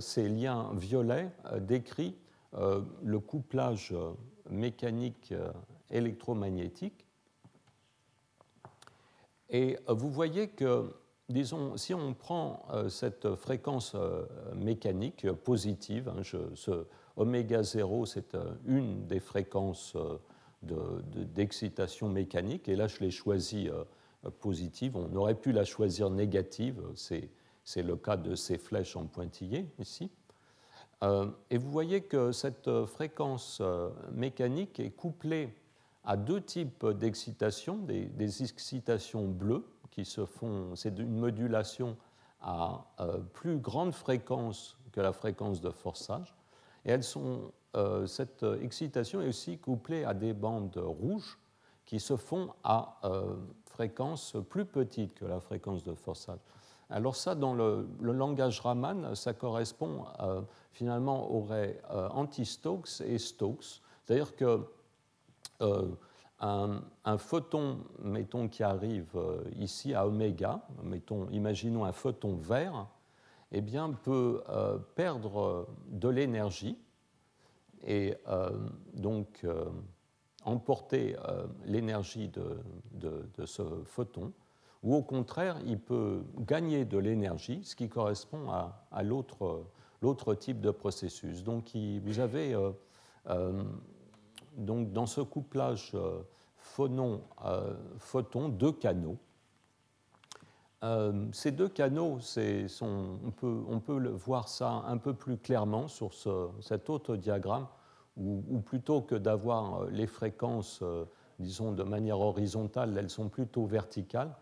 [0.00, 2.14] Ces liens violets décrivent
[2.52, 3.94] le couplage
[4.50, 5.34] mécanique
[5.90, 7.06] électromagnétique.
[9.50, 10.92] Et euh, vous voyez que,
[11.28, 14.24] disons, si on prend euh, cette fréquence euh,
[14.54, 16.22] mécanique positive, hein,
[16.54, 19.96] ce oméga 0, c'est une des fréquences
[20.62, 23.70] d'excitation mécanique, et là je l'ai choisie
[24.40, 27.30] positive, on aurait pu la choisir négative, c'est
[27.76, 30.10] le cas de ces flèches en pointillé ici.
[31.02, 33.60] et vous voyez que cette fréquence
[34.12, 35.52] mécanique est couplée
[36.06, 41.96] à deux types d'excitation, des, excitations bleues qui se font, c'est une modulation
[42.40, 46.34] à euh, plus grande fréquence que la fréquence de forçage.
[46.84, 51.38] Et elles sont, euh, cette excitation est aussi couplée à des bandes rouges
[51.84, 56.38] qui se font à euh, fréquence plus petite que la fréquence de forçage.
[56.88, 60.04] Alors ça, dans le, langage Raman, ça correspond
[60.72, 63.82] finalement aux raies anti-Stokes et Stokes.
[64.04, 64.60] C'est-à-dire que
[65.62, 65.88] euh,
[66.38, 72.86] un, photon, mettons, qui arrive euh, ici à oméga, mettons, imaginons un photon vert,
[73.52, 76.76] eh bien, peut euh, perdre de l'énergie
[77.86, 78.14] et
[78.94, 79.46] donc
[80.44, 81.14] emporter
[81.64, 84.32] l'énergie de, ce photon,
[84.86, 90.70] ou au contraire, il peut gagner de l'énergie, ce qui correspond à, l'autre type de
[90.70, 91.44] processus.
[91.44, 92.56] Donc, vous avez
[94.56, 96.22] donc dans ce couplage euh,
[96.56, 99.18] phonon-photon, deux canaux.
[100.82, 102.18] Euh, ces deux canaux,
[102.80, 106.12] on, peut, voir ça un peu plus clairement sur
[106.60, 107.66] cet autre diagramme,
[108.16, 110.82] où, plutôt que d'avoir euh, les fréquences,
[111.38, 114.34] disons, de manière horizontale, elles sont plutôt verticales.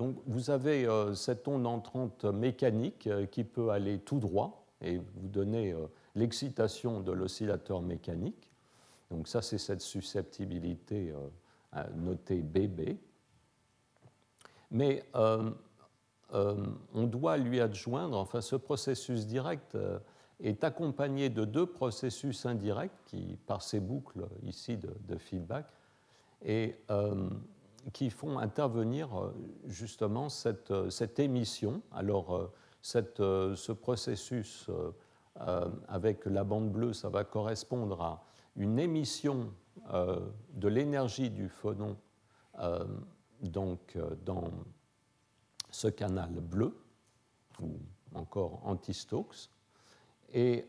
[0.00, 5.74] Donc vous avez cette onde entrante mécanique qui peut aller tout droit et vous donner
[6.14, 8.50] l'excitation de l'oscillateur mécanique.
[9.10, 11.12] Donc ça, c'est cette susceptibilité
[11.76, 12.96] euh, notée BB.
[14.70, 15.50] Mais euh,
[16.32, 19.76] euh, on doit lui adjoindre, enfin ce processus direct
[20.38, 25.66] est accompagné de deux processus indirects qui, par ces boucles ici de, feedback,
[26.42, 26.76] et
[27.92, 29.32] qui font intervenir
[29.66, 31.82] justement cette, cette émission.
[31.92, 32.50] Alors
[32.82, 34.68] cette, ce processus
[35.88, 38.24] avec la bande bleue, ça va correspondre à
[38.56, 39.52] une émission
[39.92, 40.20] euh,
[40.54, 41.96] de l'énergie du phonon
[43.40, 44.50] donc, dans
[45.70, 46.76] ce canal bleu,
[47.62, 47.78] ou
[48.14, 49.48] encore anti-Stokes.
[50.34, 50.68] Et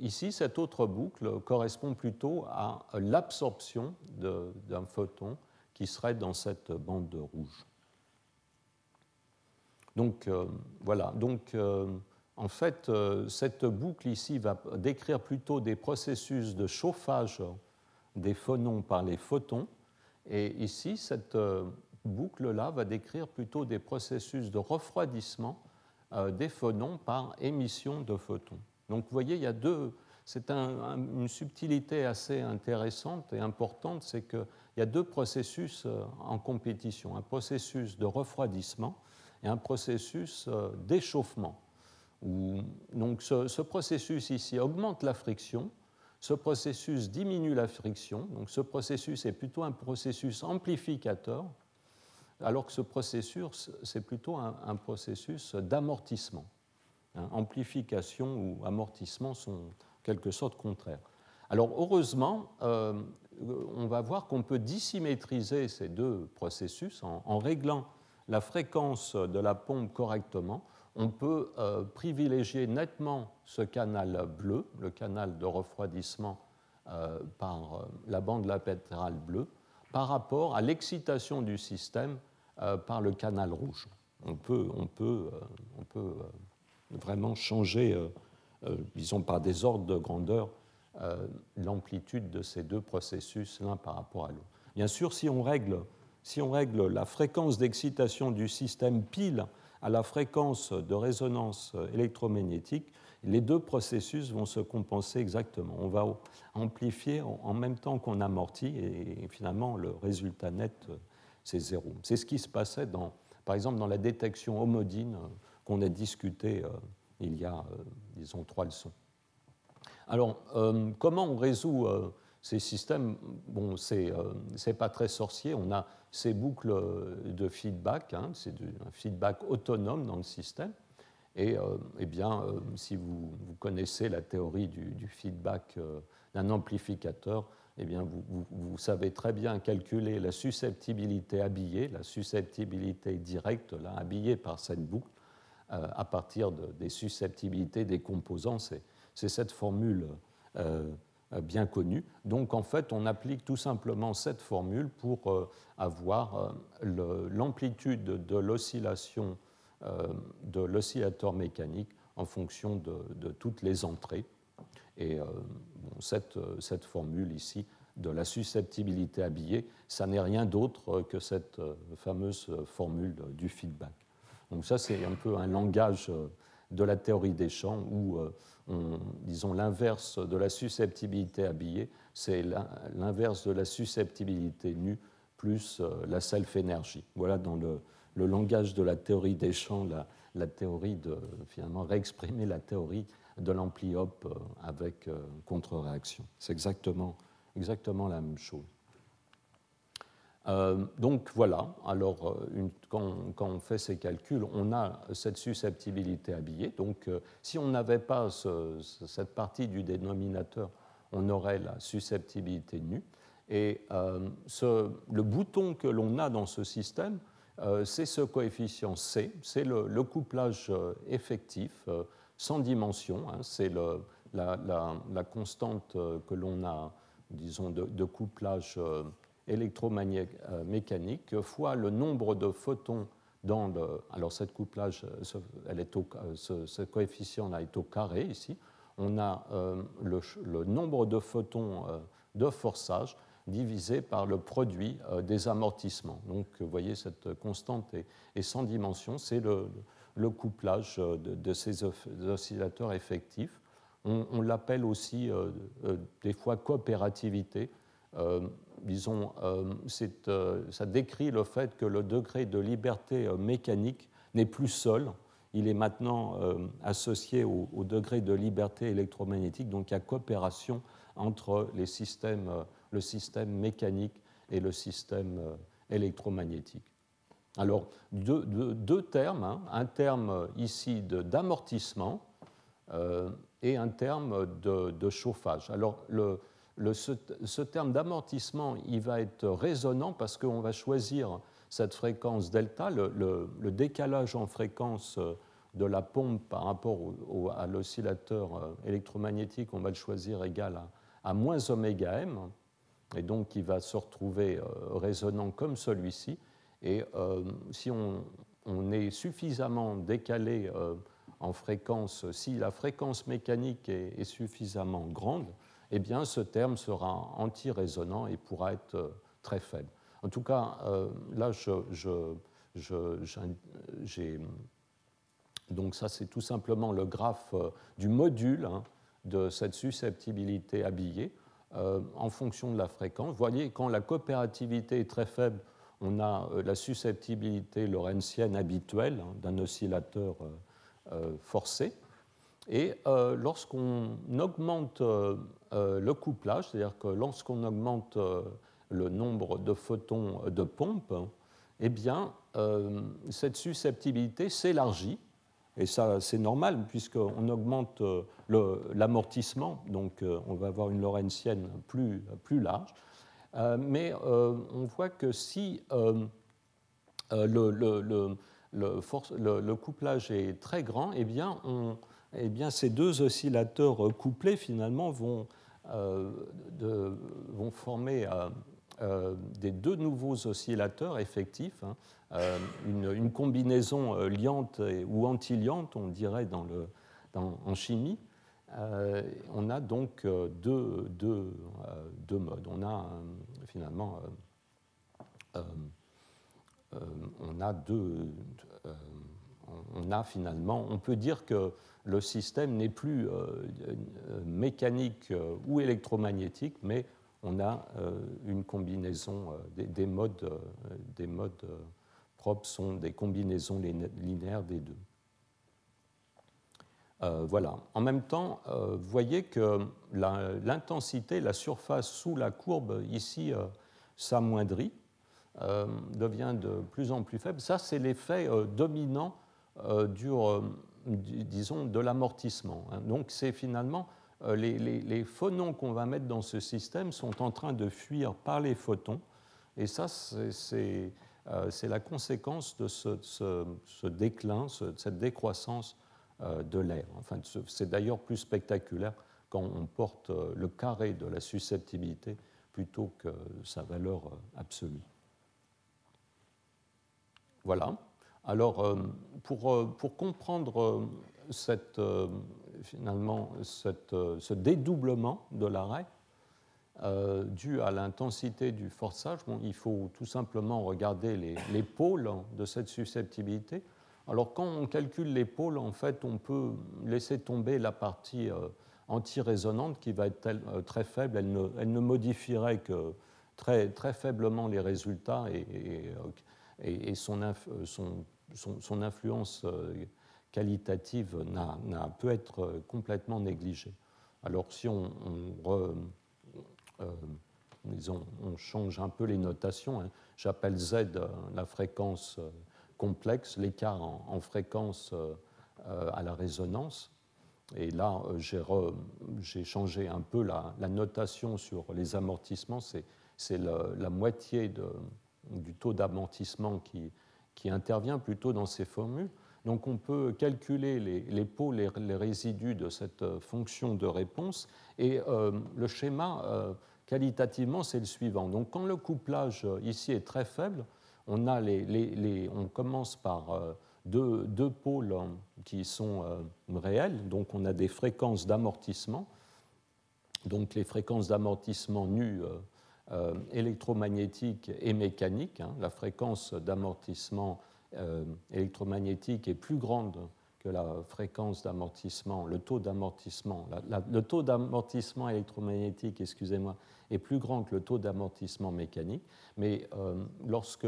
[0.00, 5.38] ici, cette autre boucle correspond plutôt à l'absorption d'un photon
[5.74, 7.66] qui serait dans cette bande rouge.
[9.96, 10.28] Donc
[10.80, 11.54] voilà, donc
[12.36, 17.42] en fait, euh, cette boucle ici va décrire plutôt des processus de chauffage
[18.16, 19.66] des phonons par les photons.
[20.28, 21.64] Et ici, cette euh,
[22.04, 25.62] boucle-là va décrire plutôt des processus de refroidissement
[26.12, 28.58] euh, des phonons par émission de photons.
[28.88, 29.94] Donc vous voyez, il y a deux.
[30.24, 34.22] C'est une subtilité assez intéressante et importante, c'est
[34.72, 35.86] qu'il y a deux processus
[36.20, 38.96] en compétition, un processus de refroidissement
[39.42, 40.48] et un processus
[40.86, 41.60] d'échauffement
[42.22, 45.70] donc ce, processus ici augmente la friction,
[46.20, 51.44] ce processus diminue la friction, donc ce processus est plutôt un processus amplificateur,
[52.40, 56.44] alors que ce processus, c'est plutôt un, processus d'amortissement.
[57.14, 61.00] Hein, amplification ou amortissement sont en quelque sorte contraires.
[61.50, 63.02] Alors heureusement, euh,
[63.76, 67.86] on va voir qu'on peut dissymétriser ces deux processus en réglant
[68.28, 70.64] la fréquence de la pompe correctement
[70.94, 76.38] on peut euh, privilégier nettement ce canal bleu, le canal de refroidissement
[76.88, 79.46] euh, par euh, la bande latérale bleue,
[79.92, 82.18] par rapport à l'excitation du système
[82.86, 83.88] par le canal rouge.
[84.24, 85.30] On peut, on peut,
[85.78, 86.14] on peut
[86.90, 87.98] vraiment changer,
[88.94, 90.50] disons par des ordres de grandeur,
[91.56, 94.60] l'amplitude de ces deux processus l'un par rapport à l'autre.
[94.76, 95.80] Bien sûr, si on règle,
[96.22, 99.46] si on règle la fréquence d'excitation du système pile
[99.80, 102.92] à la fréquence de résonance électromagnétique,
[103.24, 105.74] les deux processus vont se compenser exactement.
[105.78, 106.06] On va
[106.54, 110.88] amplifier en même temps qu'on amortit et finalement le résultat net,
[111.44, 111.94] c'est zéro.
[112.02, 113.12] C'est ce qui se passait, dans,
[113.44, 115.16] par exemple, dans la détection homodine
[115.64, 116.68] qu'on a discuté euh,
[117.20, 117.84] il y a, euh,
[118.16, 118.92] disons, trois leçons.
[120.08, 121.86] Alors, euh, comment on résout
[122.42, 123.16] ces systèmes,
[123.48, 124.12] bon, c'est
[124.66, 125.54] n'est pas très sorcier.
[125.54, 126.74] On a ces boucles
[127.24, 130.72] de feedback, hein, c'est un feedback autonome dans le système.
[131.34, 136.00] Et euh, eh bien, euh, si vous, connaissez la théorie du, feedback euh,
[136.34, 137.48] d'un amplificateur,
[137.78, 143.94] eh bien, vous, vous, savez très bien calculer la susceptibilité habillée, la susceptibilité directe, là,
[143.96, 145.10] habillée par cette boucle,
[145.70, 148.58] à partir des susceptibilités des composants.
[149.14, 150.06] Cette formule
[151.32, 152.04] euh, bien connu.
[152.24, 158.36] Donc en fait, on applique tout simplement cette formule pour euh, avoir euh, l'amplitude de
[158.36, 159.36] l'oscillation
[160.44, 164.24] de l'oscillateur mécanique en fonction de, toutes les entrées.
[164.96, 165.18] Et
[165.98, 171.60] cette, cette, formule ici de la susceptibilité habillée, ça n'est rien d'autre que cette
[171.96, 174.06] fameuse formule du feedback.
[174.52, 176.12] Donc ça, c'est un peu un langage
[176.70, 178.20] de la théorie des champs où
[179.22, 182.42] disons, l'inverse de la susceptibilité habillée, c'est
[182.94, 184.98] l'inverse de la susceptibilité nue
[185.42, 187.04] plus euh, la self-énergie.
[187.16, 187.80] Voilà dans le,
[188.14, 189.88] langage de la théorie des champs,
[190.34, 193.06] la, théorie de finalement réexprimer la théorie
[193.38, 196.24] de l'ampli-hop euh, avec euh, contre-réaction.
[196.38, 197.16] C'est exactement,
[197.56, 198.62] exactement la même chose.
[200.48, 206.72] Euh, donc voilà, alors euh, quand, on fait ces calculs, on a cette susceptibilité habillée.
[206.76, 210.70] Donc euh, si on n'avait pas cette partie du dénominateur,
[211.12, 213.04] on aurait la susceptibilité nue.
[213.48, 217.18] Et le bouton que l'on a dans ce système,
[217.84, 220.72] c'est ce coefficient C, c'est le, couplage
[221.06, 221.86] effectif
[222.38, 223.40] sans dimension, hein.
[223.42, 224.56] c'est la,
[225.12, 226.94] la, constante que l'on a,
[227.30, 228.78] disons, de, de couplage
[229.48, 233.08] électromécanique fois le nombre de photons
[233.44, 234.02] dans le.
[234.12, 235.04] Alors, cette couplage,
[235.68, 238.56] elle est au, ce, coefficient-là est au carré ici.
[238.98, 241.98] On a euh, le, nombre de photons euh,
[242.34, 243.16] de forçage
[243.46, 246.20] divisé par le produit euh, des amortissements.
[246.26, 249.18] Donc, vous voyez, cette constante est, sans dimension.
[249.18, 249.66] C'est le,
[250.14, 253.60] le, couplage de, ces oscillateurs effectifs.
[254.04, 255.30] On l'appelle aussi
[256.24, 257.70] des fois coopérativité
[258.82, 259.74] disons, euh,
[260.28, 265.10] euh, ça décrit le fait que le degré de liberté euh, mécanique n'est plus seul,
[265.54, 266.38] il est maintenant
[266.82, 270.80] associé au, degré de liberté électromagnétique, donc il y a coopération
[271.14, 272.50] entre les systèmes,
[272.90, 274.14] le système mécanique
[274.48, 275.42] et le système
[275.90, 276.82] électromagnétique.
[277.58, 279.60] Alors, deux, termes, hein.
[279.70, 282.24] un terme ici d'amortissement
[283.60, 285.68] et un terme de, de, chauffage.
[285.68, 286.40] Alors, le,
[286.92, 293.48] ce, terme d'amortissement, il va être résonant parce qu'on va choisir cette fréquence delta, le,
[293.70, 295.34] décalage en fréquence euh,
[295.74, 296.98] de la pompe par rapport
[297.56, 300.80] à l'oscillateur euh, électromagnétique, on va le choisir égal
[301.24, 302.50] à, moins oméga m,
[303.16, 304.64] et donc il va se retrouver euh,
[304.96, 306.38] résonant comme celui-ci.
[306.82, 307.04] Et
[307.70, 308.24] si on,
[308.90, 310.68] est suffisamment décalé
[311.38, 315.46] en fréquence, si la fréquence mécanique est suffisamment grande,
[315.94, 319.08] eh bien, ce terme sera anti-résonant et pourra être euh,
[319.42, 319.90] très faible.
[320.22, 321.52] En tout cas, euh, là.
[325.70, 328.84] Donc, ça, c'est tout simplement le graphe euh, du module hein,
[329.26, 331.32] de cette susceptibilité habillée
[332.16, 333.30] en fonction de la fréquence.
[333.30, 335.58] Vous voyez, quand la coopérativité est très faible,
[336.02, 340.36] on a la susceptibilité lorentzienne habituelle hein, d'un oscillateur
[341.40, 341.94] forcé.
[342.68, 345.02] Et lorsqu'on augmente
[345.72, 348.42] euh, le couplage, c'est-à-dire que lorsqu'on augmente euh,
[348.90, 351.14] le nombre de photons de pompe,
[351.80, 353.00] eh bien, euh,
[353.30, 355.18] cette susceptibilité s'élargit.
[355.78, 358.02] Et ça, c'est normal, puisqu'on augmente
[358.50, 362.92] l'amortissement, donc on va avoir une lorentzienne plus, plus large.
[363.78, 366.28] mais on voit que si le,
[368.70, 371.96] le, couplage est très grand, eh bien, on,
[372.36, 375.46] eh bien, ces deux oscillateurs couplés, finalement, vont
[375.90, 376.30] euh,
[377.48, 378.48] vont former euh,
[379.02, 381.96] euh, des deux nouveaux oscillateurs effectifs, hein,
[382.86, 386.88] une, combinaison liante ou antiliante, on dirait dans le,
[387.32, 388.18] dans, en chimie.
[389.54, 391.52] on a donc deux, deux,
[392.28, 392.66] deux, modes.
[392.70, 393.06] On a
[393.66, 394.20] finalement
[397.40, 398.28] on a deux,
[399.94, 401.72] on a finalement, on peut dire que
[402.04, 403.46] le système n'est plus euh,
[403.88, 407.06] euh, mécanique euh, ou électromagnétique, mais
[407.44, 407.86] on a
[408.46, 410.48] une combinaison des, modes,
[411.16, 411.66] des modes
[412.36, 413.80] propres sont des combinaisons
[414.20, 414.96] linéaires des deux.
[417.48, 417.80] voilà.
[417.94, 419.80] En même temps, vous voyez que
[420.12, 423.52] l'intensité, la, surface sous la courbe ici
[424.16, 424.92] s'amoindrit,
[426.12, 427.60] devient de plus en plus faible.
[427.60, 429.34] Ça, c'est l'effet dominant
[430.10, 430.30] du
[431.06, 432.84] disons, de l'amortissement.
[432.90, 433.00] Hein.
[433.00, 434.08] Donc c'est finalement
[434.44, 438.60] euh, les, phonons qu'on va mettre dans ce système sont en train de fuir par
[438.60, 439.20] les photons,
[439.76, 441.12] et ça c'est
[441.48, 445.96] euh, la conséquence de ce, déclin, cette décroissance
[446.40, 447.06] euh, de l'air.
[447.18, 449.14] Enfin, c'est d'ailleurs plus spectaculaire
[449.48, 452.36] quand on porte le carré de la susceptibilité
[452.72, 453.28] plutôt que
[453.64, 454.22] sa valeur
[454.56, 455.02] absolue.
[457.64, 457.96] Voilà.
[458.44, 458.96] Alors, euh,
[459.44, 461.06] pour, euh, pour comprendre euh,
[461.50, 462.00] cette,
[462.82, 466.06] finalement ce dédoublement de l'arrêt
[467.46, 472.88] dû à l'intensité du forçage, il faut tout simplement regarder les, les, pôles de cette
[472.88, 473.82] susceptibilité.
[474.28, 476.72] Alors, quand on calcule les pôles, en fait, on peut
[477.04, 478.50] laisser tomber la partie
[479.08, 481.38] anti-résonante qui va être très faible.
[481.38, 483.14] Elle ne, elle ne, modifierait que
[483.56, 486.12] très, très faiblement les résultats et,
[486.82, 487.54] et son,
[488.54, 490.04] son, influence euh,
[490.50, 491.44] qualitative
[492.18, 493.94] peut être euh, complètement négligée.
[494.42, 495.12] Alors si on,
[495.66, 495.94] euh,
[498.42, 501.20] on, change un peu les notations, hein, j'appelle Z
[501.54, 502.40] la fréquence
[502.98, 505.14] complexe, l'écart en, fréquence
[505.84, 507.12] à la résonance.
[507.76, 512.80] Et là, j'ai changé un peu la, notation sur les amortissements.
[512.80, 514.86] C'est la, moitié de,
[515.52, 517.12] du taux d'amortissement qui,
[517.54, 519.28] qui intervient plutôt dans ces formules.
[519.64, 524.68] Donc on peut calculer les, les pots, les, résidus de cette euh, fonction de réponse.
[524.98, 526.74] Et euh, le schéma, euh,
[527.06, 528.48] qualitativement, c'est le suivant.
[528.48, 530.84] Donc quand le couplage ici est très faible,
[531.28, 535.14] on, a les, on commence par deux, deux, pôles
[535.64, 536.24] qui sont
[536.68, 537.28] réels.
[537.28, 539.28] Donc on a des fréquences d'amortissement.
[540.46, 542.42] Donc les fréquences d'amortissement nues
[543.10, 545.60] euh, électromagnétique et mécanique.
[545.60, 545.74] Hein.
[545.80, 547.60] La fréquence d'amortissement
[547.94, 550.28] euh, électromagnétique est plus grande
[550.60, 553.66] que la fréquence d'amortissement, le taux d'amortissement.
[554.08, 556.76] le taux d'amortissement électromagnétique, excusez-moi,
[557.10, 559.24] est plus grand que le taux d'amortissement mécanique.
[559.56, 560.86] Mais euh, lorsque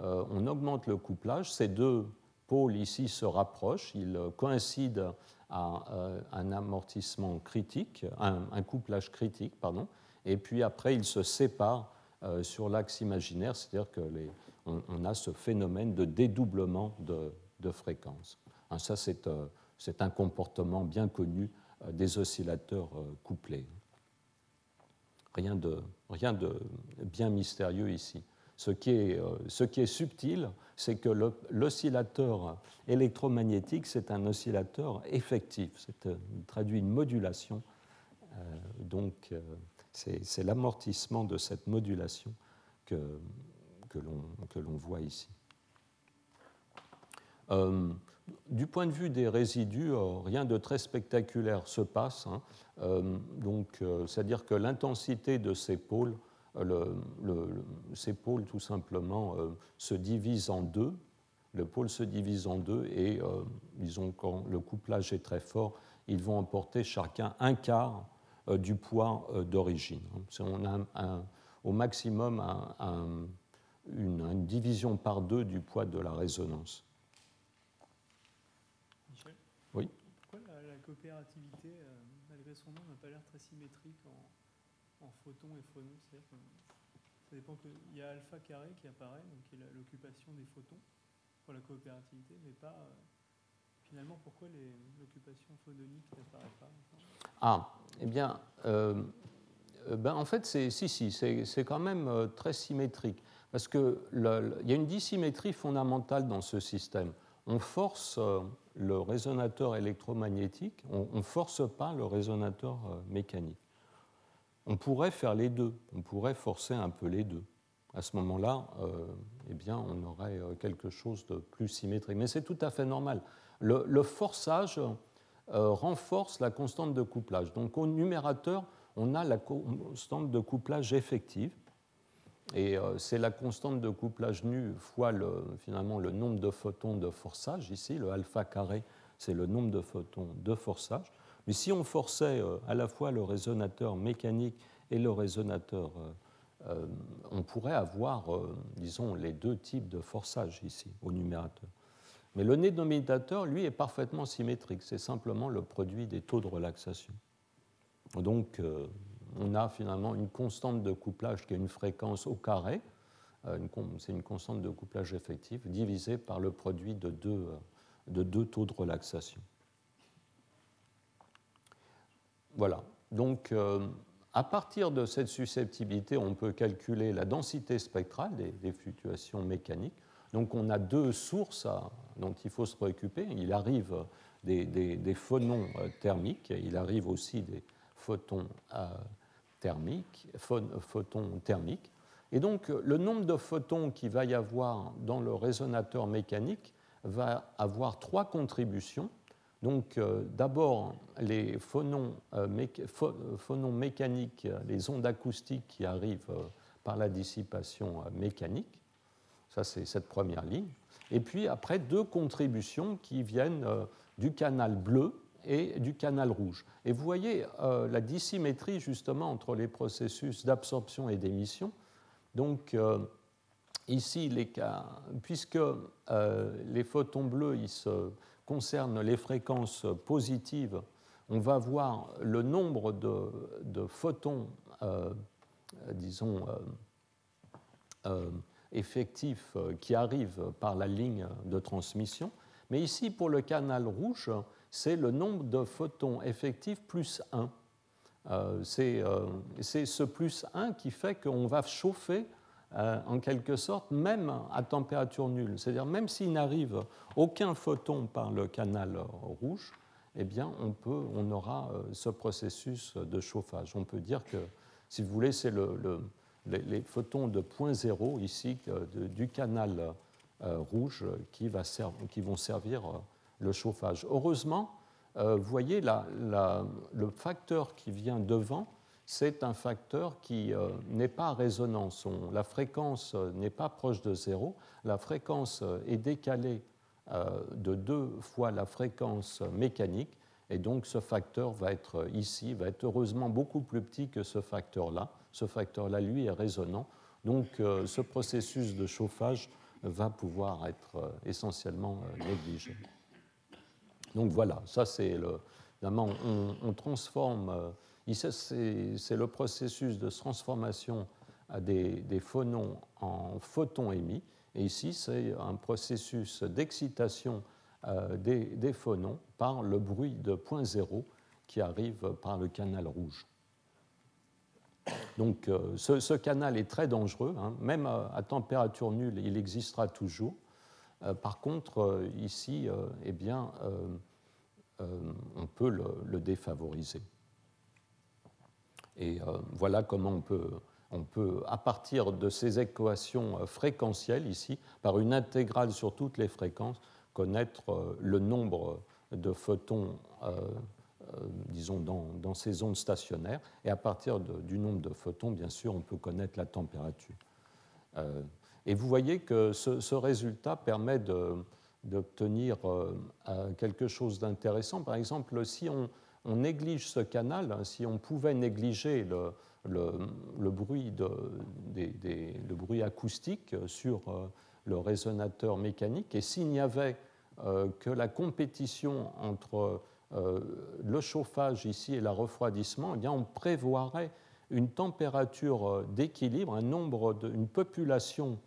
[0.00, 2.06] on augmente le couplage, ces deux
[2.46, 5.16] pôles ici se rapprochent, ils coïncident
[5.50, 5.82] à
[6.30, 9.88] un amortissement critique, un couplage critique, pardon,
[10.28, 15.32] et puis après ils se séparent euh, sur l'axe imaginaire, c'est-à-dire qu'on on a ce
[15.32, 18.38] phénomène de dédoublement de, de fréquence.
[18.70, 18.94] Hein, ça,
[19.26, 19.46] euh,
[19.78, 21.50] c'est un comportement bien connu
[21.82, 22.90] euh, des oscillateurs
[23.24, 23.66] couplés.
[25.34, 25.82] Rien de,
[27.04, 28.22] bien mystérieux ici.
[28.56, 31.10] Ce qui est, ce qui est subtil, c'est que
[31.50, 35.70] l'oscillateur électromagnétique, c'est un oscillateur effectif.
[35.76, 36.08] C'est
[36.48, 37.62] traduit une modulation.
[38.80, 39.32] donc,
[39.92, 42.34] c'est l'amortissement de cette modulation
[42.86, 42.96] que,
[43.96, 45.28] l'on voit ici.
[47.50, 47.88] Euh,
[48.50, 52.26] du point de vue des résidus, euh, rien de très spectaculaire se passe.
[52.26, 52.42] Hein.
[52.82, 53.18] Euh,
[54.06, 56.16] c'est-à-dire que l'intensité de ces pôles,
[57.94, 59.36] ces pôles tout simplement
[59.76, 60.92] se divisent en deux.
[61.52, 63.20] Le pôle se divise en deux et,
[63.74, 65.74] disons, quand le couplage est très fort,
[66.08, 68.06] ils vont emporter chacun un quart
[68.56, 70.00] du poids d'origine.
[70.40, 71.24] On a
[71.64, 72.40] au maximum
[73.86, 76.88] une, une division par deux du poids de la résonance.
[80.88, 81.84] coopérativité, euh,
[82.30, 84.00] malgré son nom, n'a pas l'air très symétrique
[85.00, 85.98] en, photons et phonons?
[86.10, 90.80] ça dépend qu'il y a alpha carré qui apparaît, donc qui est l'occupation des photons
[91.44, 92.72] pour la coopérativité, mais pas.
[92.72, 93.17] Euh,
[93.88, 94.48] finalement, pourquoi
[95.00, 96.68] l'occupation phononique n'apparaît pas
[97.40, 99.02] Ah, eh bien, euh,
[99.90, 103.22] ben en fait, c'est, si, si, c'est, quand même très symétrique.
[103.50, 107.12] Parce qu'il y a une dissymétrie fondamentale dans ce système.
[107.46, 108.18] On force
[108.78, 113.58] le résonateur électromagnétique, on ne force pas le résonateur euh, mécanique.
[114.66, 117.44] On pourrait faire les deux, on pourrait forcer un peu les deux.
[117.94, 119.06] À ce moment-là, euh,
[119.50, 122.16] eh bien, on aurait euh, quelque chose de plus symétrique.
[122.16, 123.20] Mais c'est tout à fait normal.
[123.60, 124.80] Le, forçage
[125.48, 127.52] renforce la constante de couplage.
[127.52, 128.64] Donc au numérateur,
[128.96, 131.52] on a la constante de couplage effective.
[132.54, 137.10] Et c'est la constante de couplage nu fois le, finalement le nombre de photons de
[137.10, 138.84] forçage, ici, le alpha carré,
[139.18, 141.12] c'est le nombre de photons de forçage.
[141.46, 144.56] Mais si on forçait euh, à la fois le résonateur mécanique
[144.90, 146.12] et le résonateur, euh,
[146.68, 146.86] euh,
[147.30, 148.26] on pourrait avoir,
[148.76, 151.68] disons, les deux types de forçage ici, au numérateur.
[152.38, 154.82] Mais le dénominateur, lui, est parfaitement symétrique.
[154.82, 157.12] C'est simplement le produit des taux de relaxation.
[158.14, 158.58] Donc,
[159.36, 162.80] on a finalement une constante de couplage qui a une fréquence au carré,
[163.46, 163.58] euh,
[163.98, 167.48] c'est une constante de couplage effectif, divisée par le produit de deux,
[168.14, 169.40] euh, taux de relaxation.
[172.56, 172.82] Voilà.
[173.12, 173.88] Donc, euh,
[174.32, 179.94] à partir de cette susceptibilité, on peut calculer la densité spectrale des, fluctuations mécaniques.
[180.32, 181.66] Donc, on a deux sources
[182.16, 183.26] dont il faut se préoccuper.
[183.36, 184.04] Il arrive
[184.44, 185.66] des, phonons
[186.00, 187.62] thermiques, il arrive aussi des
[187.96, 188.46] photons
[189.60, 191.92] thermique, photons thermiques.
[192.32, 196.74] Et donc, le nombre de photons qu'il va y avoir dans le résonateur mécanique
[197.04, 199.08] va avoir trois contributions.
[199.62, 202.46] Donc, euh, d'abord, les phonons, euh,
[203.72, 206.44] mécaniques, les ondes acoustiques qui arrivent euh,
[206.84, 208.77] par la dissipation mécanique.
[209.50, 210.68] Ça, c'est cette première ligne.
[211.10, 213.66] Et puis, après, deux contributions qui viennent
[214.18, 216.64] du canal bleu et du canal rouge.
[216.84, 221.72] Et vous voyez euh, la dissymétrie justement entre les processus d'absorption et d'émission.
[222.34, 222.98] Donc euh,
[223.88, 224.84] ici, les cas,
[225.22, 227.90] puisque euh, les photons bleus ils
[228.44, 230.82] concernent les fréquences positives,
[231.30, 234.48] on va voir le nombre de photons,
[235.92, 236.46] disons,
[238.72, 242.30] effectifs qui arrivent par la ligne de transmission.
[242.70, 244.30] Mais ici, pour le canal rouge,
[244.70, 247.50] c'est le nombre de photons effectifs plus 1.
[248.30, 249.26] Euh, euh,
[249.60, 252.26] c'est ce plus 1 qui fait qu'on va chauffer
[252.74, 255.58] euh, en quelque sorte même à température nulle.
[255.58, 256.84] C'est-à-dire même s'il n'arrive
[257.16, 258.98] aucun photon par le canal
[259.40, 259.72] rouge,
[260.16, 263.74] eh bien on, peut, on aura ce processus de chauffage.
[263.76, 264.36] On peut dire que,
[264.88, 266.00] si vous voulez, c'est le,
[266.46, 268.58] les, photons de point zéro ici
[268.94, 269.94] du canal
[270.40, 272.82] rouge qui, vont servir
[273.38, 274.06] le chauffage.
[274.10, 274.78] Heureusement,
[275.16, 278.66] euh, vous voyez, le facteur qui vient devant,
[279.06, 282.06] c'est un facteur qui euh, n'est pas à résonance.
[282.32, 284.54] la fréquence euh, n'est pas proche de zéro.
[284.84, 286.62] La fréquence est décalée
[287.54, 290.18] de deux fois la fréquence mécanique.
[290.50, 294.42] Et donc ce facteur va être ici, va être heureusement beaucoup plus petit que ce
[294.42, 295.10] facteur-là.
[295.32, 296.86] Ce facteur-là, lui, est résonant.
[297.24, 299.50] Donc ce processus de chauffage
[299.82, 302.76] va pouvoir être essentiellement négligé.
[304.14, 305.40] Donc voilà, ça c'est le.
[305.82, 307.50] On, on, transforme.
[307.50, 307.70] Euh,
[308.30, 311.06] c'est le processus de transformation
[311.60, 314.22] des, phonons en photons émis.
[314.54, 317.44] Et ici, c'est un processus d'excitation
[317.86, 321.06] euh, des, des, phonons par le bruit de point zéro
[321.46, 323.26] qui arrive par le canal rouge.
[325.18, 327.54] Donc ce, canal est très dangereux, hein.
[327.60, 330.34] même à, température nulle, il existera toujours.
[331.22, 332.68] par contre, ici,
[333.04, 333.50] eh bien,
[335.36, 337.02] on peut le défavoriser.
[338.96, 339.20] Et
[339.52, 340.22] voilà comment
[340.90, 346.18] on peut à partir de ces équations euh, fréquentielles ici, par une intégrale sur toutes
[346.18, 346.80] les fréquences,
[347.12, 348.80] connaître euh, le nombre
[349.12, 350.40] de photons, euh,
[351.48, 353.40] disons, dans, ces ondes stationnaires.
[353.64, 357.16] Et à partir du nombre de photons, bien sûr, on peut connaître la température.
[358.66, 361.00] et vous voyez que ce, résultat permet
[361.84, 362.58] d'obtenir
[363.56, 364.82] quelque chose d'intéressant.
[364.82, 365.88] Par exemple, si on,
[366.24, 369.32] on, néglige ce canal, hein, si on pouvait négliger le,
[369.68, 374.26] le, bruit le, bruit acoustique sur euh,
[374.64, 376.14] le résonateur mécanique.
[376.14, 376.96] Et s'il n'y avait
[377.44, 379.80] euh, que la compétition entre
[380.14, 380.40] euh,
[380.84, 384.10] le chauffage ici et le refroidissement, eh bien on prévoirait
[384.50, 388.38] une température d'équilibre, un nombre, de, une population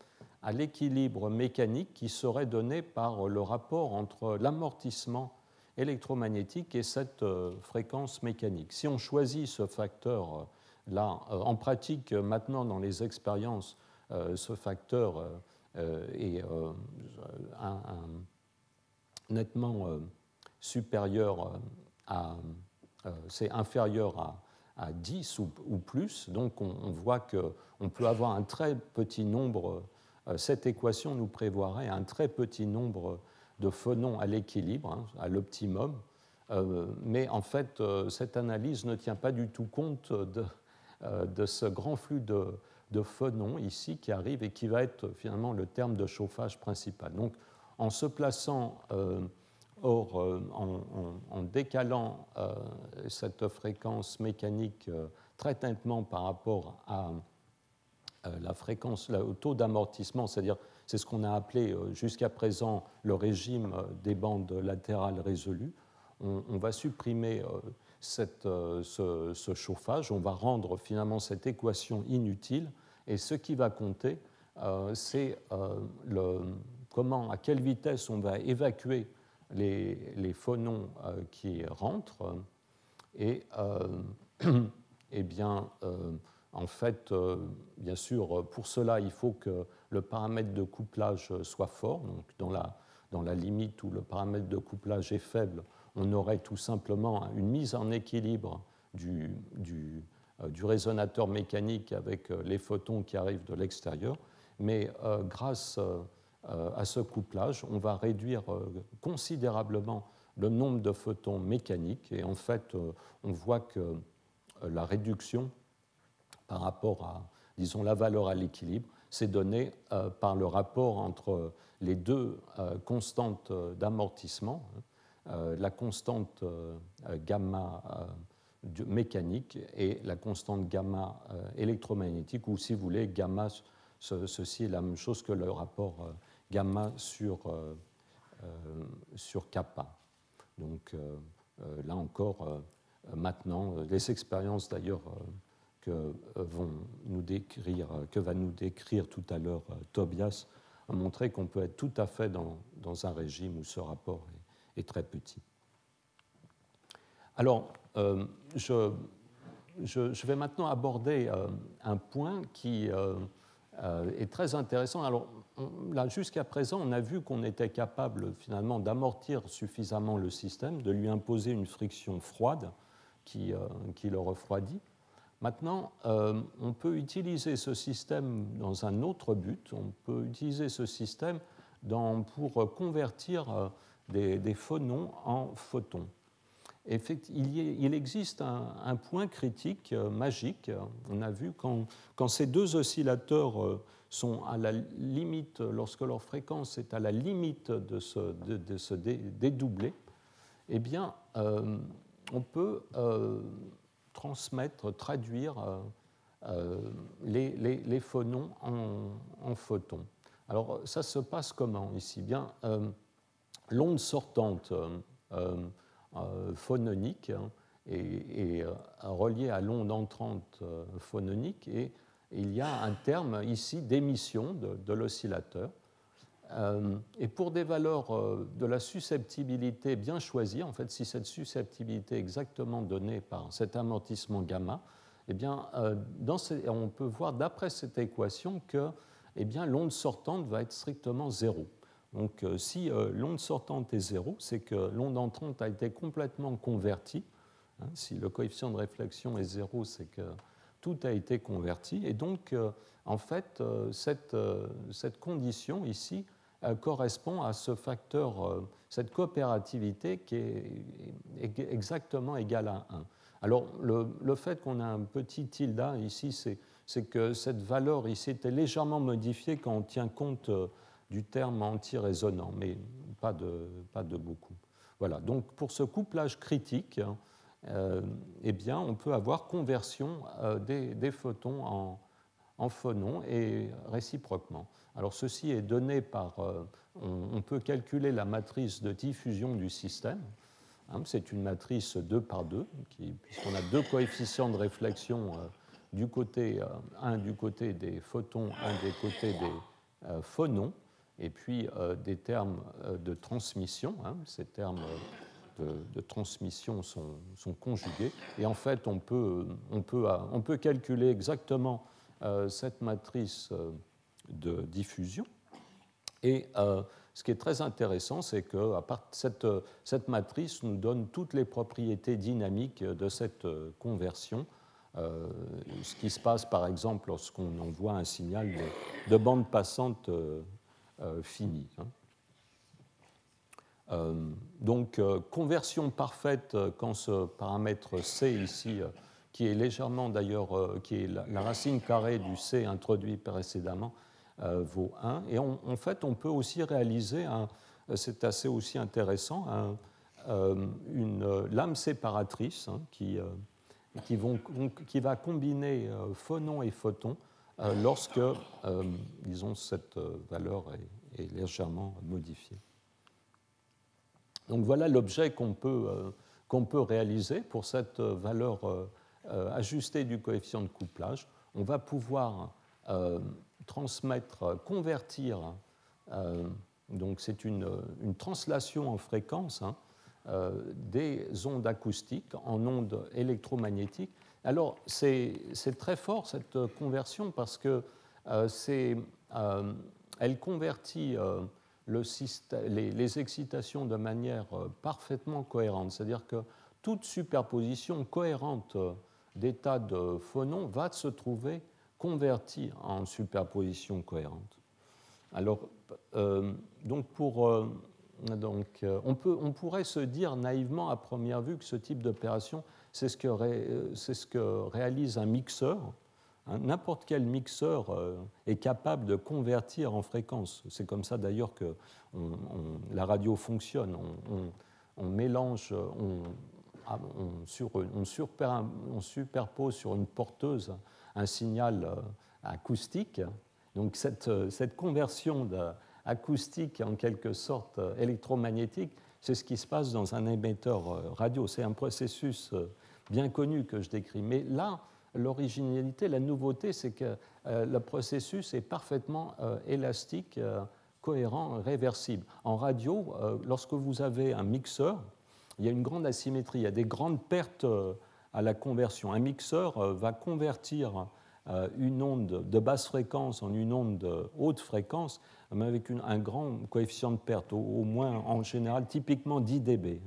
[0.42, 5.32] à l'équilibre mécanique qui serait donnée par le rapport entre l'amortissement
[5.78, 7.24] électromagnétique et cette
[7.62, 8.74] fréquence mécanique.
[8.74, 10.48] Si on choisit ce facteur
[10.88, 13.78] Là, euh, en pratique, maintenant, dans les expériences,
[14.12, 15.24] euh, ce facteur
[15.78, 16.44] euh, est
[19.30, 19.88] nettement
[20.62, 21.60] supérieur
[22.08, 22.38] à,
[23.28, 24.42] c'est inférieur
[24.78, 26.30] à, 10 ou, plus.
[26.30, 29.84] Donc on, voit qu'on peut avoir un très petit nombre,
[30.38, 33.20] cette équation nous prévoirait un très petit nombre
[33.60, 36.00] de phonons à l'équilibre, hein, à l'optimum.
[37.04, 40.46] mais en fait, cette analyse ne tient pas du tout compte de,
[41.04, 42.60] euh, de ce grand flux de,
[42.92, 47.12] de, phonons ici qui arrive et qui va être finalement le terme de chauffage principal.
[47.14, 47.34] Donc,
[47.80, 49.22] en se plaçant euh,
[49.84, 50.42] Or, euh,
[51.32, 52.28] en, décalant
[53.08, 54.90] cette fréquence mécanique
[55.38, 57.12] très nettement par rapport à
[58.40, 63.74] la fréquence, au taux d'amortissement, c'est-à-dire c'est ce qu'on a appelé jusqu'à présent le régime
[64.04, 65.74] des bandes latérales résolues,
[66.24, 67.42] on, va supprimer
[68.46, 72.72] euh, ce, chauffage, on va rendre finalement cette équation inutile.
[73.08, 74.20] Et ce qui va compter,
[74.58, 76.40] euh, c'est euh,
[76.94, 79.08] comment, à quelle vitesse on va évacuer
[79.54, 80.90] les, phonons
[81.32, 82.36] qui rentrent.
[83.16, 83.46] Et,
[85.12, 85.70] eh bien,
[86.54, 87.14] en fait,
[87.78, 92.00] bien sûr, pour cela, il faut que le paramètre de couplage soit fort.
[92.00, 92.78] Donc, dans la,
[93.12, 95.64] dans la limite où le paramètre de couplage est faible,
[95.96, 98.62] on aurait tout simplement une mise en équilibre
[98.94, 100.04] du,
[100.42, 104.18] euh, résonateur mécanique avec euh, les photons qui arrivent de l'extérieur.
[104.60, 105.80] Mais euh, grâce
[106.44, 108.44] à ce couplage, on va réduire
[109.00, 112.12] considérablement le nombre de photons mécaniques.
[112.12, 112.76] Et en fait,
[113.24, 113.96] on voit que
[114.64, 115.52] la réduction
[116.48, 119.72] par rapport à, disons, la valeur à l'équilibre, c'est donné
[120.20, 122.40] par le rapport entre les deux
[122.86, 124.82] constantes d'amortissement, hein,
[125.30, 126.78] euh, la constante euh,
[127.26, 127.84] gamma
[128.66, 131.20] euh, mécanique et la constante gamma
[131.58, 133.48] électromagnétique, ou si vous voulez, gamma,
[134.00, 136.14] ceci est la même chose que le rapport
[136.52, 137.40] gamma sur,
[139.16, 139.98] sur kappa.
[140.58, 140.96] Donc
[141.86, 142.62] là encore,
[143.16, 145.02] maintenant, les expériences d'ailleurs
[145.82, 146.70] que, vont
[147.06, 150.48] nous décrire, que va nous décrire tout à l'heure Tobias
[150.88, 152.58] ont montré qu'on peut être tout à fait dans,
[153.06, 154.26] un régime où ce rapport
[154.78, 155.42] est très petit.
[157.38, 158.26] Alors, euh,
[158.56, 161.48] je, vais maintenant aborder euh,
[161.84, 163.16] un point qui euh,
[164.18, 165.04] est très intéressant.
[165.04, 165.28] Alors,
[166.08, 171.08] jusqu'à présent, on a vu qu'on était capable finalement d'amortir suffisamment le système, de lui
[171.08, 172.72] imposer une friction froide
[173.26, 173.54] qui,
[173.96, 174.82] qui le refroidit.
[175.42, 179.72] Maintenant, on peut utiliser ce système dans un autre but.
[179.74, 181.40] On peut utiliser ce système
[181.82, 183.72] dans, pour convertir
[184.10, 186.08] des, phonons en photons.
[186.86, 190.72] Il, existe un, point critique euh, magique.
[191.10, 196.78] On a vu quand, ces deux oscillateurs euh, sont à la limite, lorsque leur fréquence
[196.78, 199.92] est à la limite de se, de,
[200.70, 201.78] eh bien, euh,
[202.34, 202.84] on peut
[204.12, 205.56] transmettre, traduire
[207.24, 209.12] les, phonons en,
[209.44, 210.06] en, photons.
[210.50, 212.22] Alors, ça se passe comment ici?
[212.22, 212.52] Bien,
[213.70, 214.74] l'onde sortante
[216.56, 217.50] phononique hein,
[217.90, 218.66] est,
[219.02, 220.62] reliée à l'onde entrante
[221.00, 221.92] phononique et
[222.32, 225.70] il y a un terme ici d'émission de, l'oscillateur.
[227.20, 228.08] et pour des valeurs
[228.58, 233.76] de la susceptibilité bien choisies, en fait, si cette susceptibilité est exactement donnée par cet
[233.76, 234.82] amortissement gamma,
[235.28, 235.68] eh bien,
[236.68, 238.90] on peut voir d'après cette équation que
[239.36, 241.68] eh l'onde sortante va être strictement zéro.
[242.14, 247.24] Donc si l'onde sortante est zéro, c'est que l'onde entrante a été complètement convertie.
[247.82, 250.22] Hein, si le coefficient de réflexion est zéro, c'est que
[250.82, 252.02] tout a été converti.
[252.06, 252.54] Et donc,
[253.06, 254.36] en fait, cette,
[254.92, 256.26] cette condition ici
[256.64, 260.84] euh, correspond à ce facteur, euh, cette coopérativité qui est
[261.58, 263.04] exactement égale à 1.
[263.42, 266.32] Alors, le, fait qu'on a un petit tilde ici,
[266.86, 270.68] c'est que cette valeur ici était légèrement modifiée quand on tient compte euh,
[271.12, 272.76] du terme anti-résonant, mais
[273.20, 274.56] pas de, pas de beaucoup.
[274.98, 277.00] Voilà, donc pour ce couplage critique,
[278.44, 280.24] eh bien, on peut avoir conversion
[280.66, 282.00] des, photons en,
[282.58, 284.68] en phonons et réciproquement.
[284.96, 286.64] Alors ceci est donné par, euh,
[287.02, 290.22] on, peut calculer la matrice de diffusion du système.
[290.90, 292.68] Hein, c'est une matrice 2 par 2,
[293.24, 295.48] puisqu'on a deux coefficients de réflexion, euh,
[295.94, 296.66] du côté, euh,
[297.02, 300.74] un du côté des photons, un des côtés des phonons,
[301.20, 301.68] et puis
[302.04, 302.64] des termes
[303.00, 303.96] de transmission.
[304.06, 304.82] Hein, ces termes
[305.60, 308.12] de, transmission sont, conjugués.
[308.40, 311.86] Et en fait, on peut, on peut, on peut calculer exactement
[312.48, 313.52] cette matrice
[314.30, 315.26] de diffusion.
[316.24, 316.84] Et euh,
[317.14, 318.74] ce qui est très intéressant, c'est que
[319.12, 324.46] cette, matrice nous donne toutes les propriétés dynamiques de cette euh, conversion.
[324.98, 325.28] Euh,
[325.84, 328.52] ce qui se passe par exemple lorsqu'on envoie un signal
[329.10, 330.10] de, bande passante.
[331.02, 331.88] Hein.
[334.60, 338.82] donc, conversion parfaite quand ce paramètre C ici,
[339.32, 343.94] qui est légèrement d'ailleurs, qui est la, racine carrée du C introduit précédemment,
[344.44, 345.24] euh, vaut 1.
[345.30, 347.28] Et en fait, on peut aussi réaliser,
[347.96, 349.78] c'est assez aussi intéressant,
[350.28, 350.56] euh,
[350.94, 353.24] une lame séparatrice hein, euh,
[354.88, 357.18] qui, va combiner phonon et photon
[357.82, 358.20] lorsque,
[359.24, 359.98] disons, cette
[360.30, 362.58] valeur est, légèrement modifiée.
[364.50, 368.60] Donc voilà l'objet qu'on peut, réaliser pour cette valeur
[369.30, 371.28] ajustée du coefficient de couplage.
[371.54, 372.56] On va pouvoir
[373.66, 375.56] transmettre, convertir,
[376.12, 376.48] euh,
[376.90, 377.66] donc c'est une,
[378.18, 379.76] translation en fréquence hein,
[380.28, 384.14] euh, des ondes acoustiques en ondes électromagnétiques.
[384.44, 387.84] Alors c'est très fort cette conversion parce que
[388.28, 388.48] euh,
[389.36, 389.74] euh
[390.20, 391.16] elle convertit
[391.88, 392.02] le
[392.68, 394.46] les, excitations de manière
[394.84, 395.92] parfaitement cohérente.
[395.92, 396.44] C'est-à-dire que
[396.84, 398.78] toute superposition cohérente
[399.36, 401.64] d'états de phonons va se trouver
[401.98, 404.58] converti en superposition cohérente.
[405.34, 405.60] Alors,
[406.16, 407.66] euh, donc euh,
[408.32, 412.64] euh, on, peut, on, pourrait se dire naïvement à première vue que ce type d'opération,
[412.92, 413.28] c'est ce, que
[413.96, 415.78] c'est ce que réalise un mixeur.
[416.48, 417.96] Hein, n'importe quel mixeur
[418.48, 420.64] est capable de convertir en fréquence.
[420.70, 421.76] C'est comme ça d'ailleurs que
[422.92, 423.96] la radio fonctionne.
[424.98, 425.74] On, mélange,
[426.88, 427.46] ah, on,
[429.02, 430.74] superpose sur une porteuse
[431.16, 431.96] un signal euh,
[432.44, 433.22] acoustique.
[433.76, 435.50] Donc cette, euh, conversion
[436.06, 441.46] acoustique en quelque sorte euh, électromagnétique, c'est ce qui se passe dans un émetteur radio.
[441.46, 442.56] C'est un processus
[443.12, 444.24] bien connu que je décris.
[444.24, 444.80] Mais là,
[445.14, 449.36] l'originalité, la nouveauté, c'est que le processus est parfaitement
[449.68, 450.40] élastique,
[451.02, 452.26] cohérent, réversible.
[452.44, 453.14] En radio,
[453.46, 455.04] lorsque vous avez un mixeur,
[455.60, 457.66] il y a une grande asymétrie, il y a des grandes pertes
[458.34, 459.12] à la conversion.
[459.14, 461.08] Un mixeur euh, va convertir
[461.50, 465.22] euh, une onde de basse fréquence en une onde de haute fréquence,
[465.54, 470.02] mais avec un grand coefficient de perte, au, moins en général typiquement 10 dB.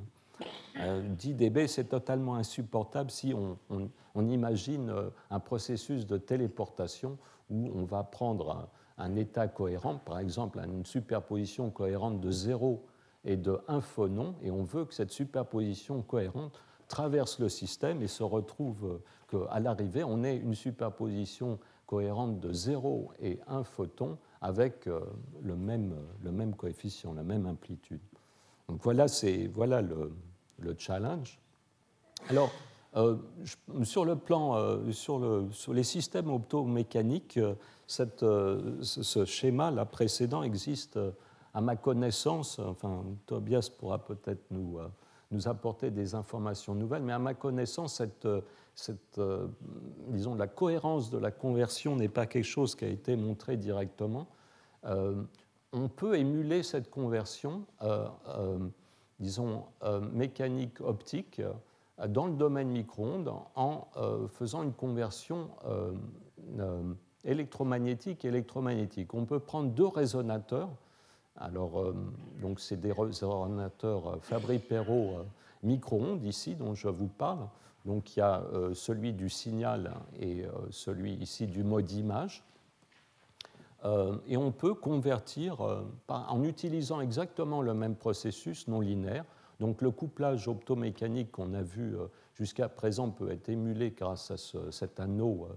[0.75, 7.19] 10 dB, c'est totalement insupportable si on, imagine euh, un processus de téléportation
[7.51, 8.69] où on va prendre
[8.99, 12.85] un, état cohérent, par exemple une superposition cohérente de 0
[13.25, 18.09] et de 1 phonon, et on veut que cette superposition cohérente traverse le système et
[18.09, 24.87] se retrouve qu'à l'arrivée, on ait une superposition cohérente de 0 et 1 photon avec
[24.87, 25.01] euh,
[25.43, 28.01] le même, le même coefficient, la même amplitude.
[28.69, 29.07] Donc voilà,
[29.53, 30.13] voilà le,
[30.59, 31.39] le, challenge.
[32.29, 32.51] Alors,
[32.97, 33.17] euh,
[33.83, 37.39] sur le plan, euh, sur, le, sur, les systèmes optomécaniques,
[37.87, 40.99] cette, ce schéma là précédent existe
[41.53, 42.59] à ma connaissance.
[42.59, 44.79] Enfin, Tobias pourra peut-être nous,
[45.31, 48.27] nous apporter des informations nouvelles, mais à ma connaissance, cette,
[48.75, 49.47] cette euh,
[50.09, 54.27] disons, la cohérence de la conversion n'est pas quelque chose qui a été montré directement.
[54.85, 55.23] Euh,
[55.73, 58.09] on peut émuler cette conversion, euh,
[59.21, 59.65] disons,
[60.13, 61.41] mécanique optique,
[62.09, 63.87] dans le domaine micro-ondes en
[64.29, 65.49] faisant une conversion
[67.25, 69.15] électromagnétique électromagnétique.
[69.15, 70.69] On peut prendre deux résonateurs.
[71.37, 71.93] Alors,
[72.41, 75.25] donc c'est des résonateurs Fabry-Perot
[75.63, 77.49] micro-ondes ici dont je vous parle.
[77.85, 78.43] Donc il y a
[78.75, 82.43] celui du signal et celui ici du mode image.
[83.85, 89.25] Euh, et on peut convertir euh, en utilisant exactement le même processus non linéaire.
[89.61, 94.37] Donc le couplage optomécanique qu'on a vu euh, jusqu'à présent peut être émulé grâce à
[94.37, 95.49] ce, cet anneau,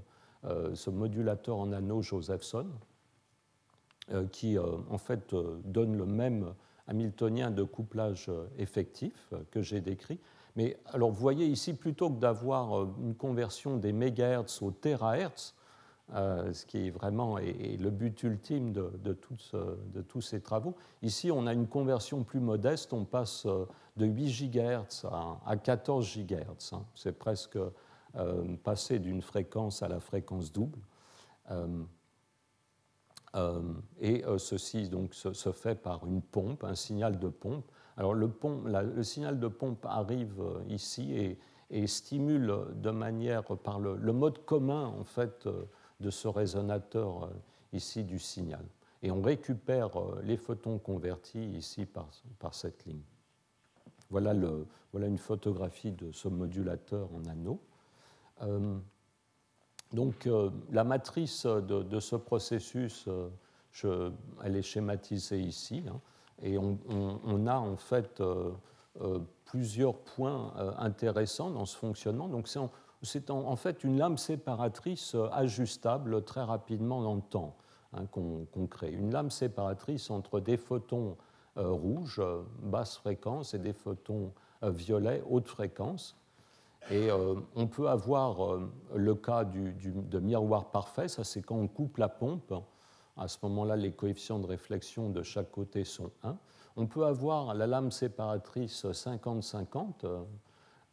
[0.76, 2.68] ce modulateur en anneau Josephson,
[4.32, 5.36] qui en fait
[5.66, 6.54] donne le même
[6.86, 8.30] hamiltonien de couplage
[8.60, 10.20] effectif que j'ai décrit.
[10.56, 15.56] Mais alors vous voyez ici, plutôt que d'avoir une conversion des mégahertz au terahertz,
[16.14, 20.74] euh, ce qui est vraiment est, le but ultime de, tous ces travaux.
[21.02, 23.66] Ici, on a une conversion plus modeste, on passe euh,
[23.98, 25.06] de 8 GHz
[25.46, 26.74] à, 14 GHz.
[26.74, 26.86] Hein.
[26.96, 27.58] C'est presque
[28.16, 30.80] euh, passer d'une fréquence à la fréquence double.
[34.00, 37.70] et ceci donc, se, fait par une pompe, un signal de pompe.
[37.98, 38.32] Alors le,
[39.04, 41.38] signal de pompe arrive ici
[41.70, 45.46] et, stimule de manière par le mode commun en fait
[46.00, 47.30] de ce résonateur euh,
[47.74, 48.64] ici du signal.
[49.04, 52.10] Et on récupère euh, les photons convertis ici par,
[52.40, 53.04] par cette ligne.
[54.10, 57.60] Voilà, le, voilà, une photographie de ce modulateur en anneau.
[58.42, 58.78] Euh,
[59.94, 60.28] donc
[60.70, 63.08] la matrice de, ce processus,
[64.44, 66.02] elle est schématisée ici, hein,
[66.42, 68.22] et on, on, a en fait
[69.46, 72.28] plusieurs points intéressants dans ce fonctionnement.
[72.28, 72.60] Donc c'est
[73.08, 77.56] c'est en, fait une lame séparatrice euh, ajustable très rapidement dans le temps
[77.94, 78.92] hein, qu'on crée.
[78.92, 81.18] Une lame séparatrice entre des photons
[81.58, 84.32] euh, rouges, euh, basse fréquence, et des photons
[84.62, 86.16] violets, haute fréquence.
[86.90, 87.10] Et
[87.56, 88.58] on peut avoir
[88.96, 92.54] le cas du, de miroir parfait, ça c'est quand on coupe la pompe.
[93.18, 96.38] À ce moment-là, les coefficients de réflexion de chaque côté sont 1.
[96.76, 100.06] On peut avoir la lame séparatrice 50-50,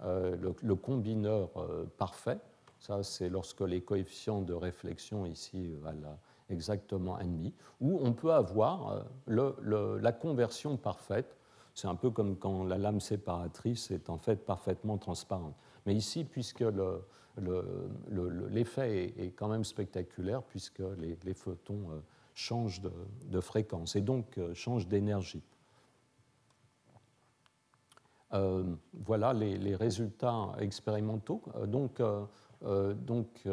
[0.05, 2.39] euh, le, combineur euh, parfait.
[2.79, 6.19] Ça, c'est lorsque les coefficients de réflexion ici valent
[6.51, 7.53] exactement 1,5.
[7.81, 11.37] Ou on peut avoir euh, la conversion parfaite.
[11.75, 15.55] C'est un peu comme quand la lame séparatrice est en fait parfaitement transparente.
[15.87, 16.65] Mais ici, puisque
[18.51, 22.03] l'effet est, quand même spectaculaire, puisque les, photons
[22.35, 25.43] changent de, fréquence et donc changent d'énergie.
[28.35, 31.43] Euh, voilà les, résultats expérimentaux.
[31.57, 33.47] Euh, donc, euh, donc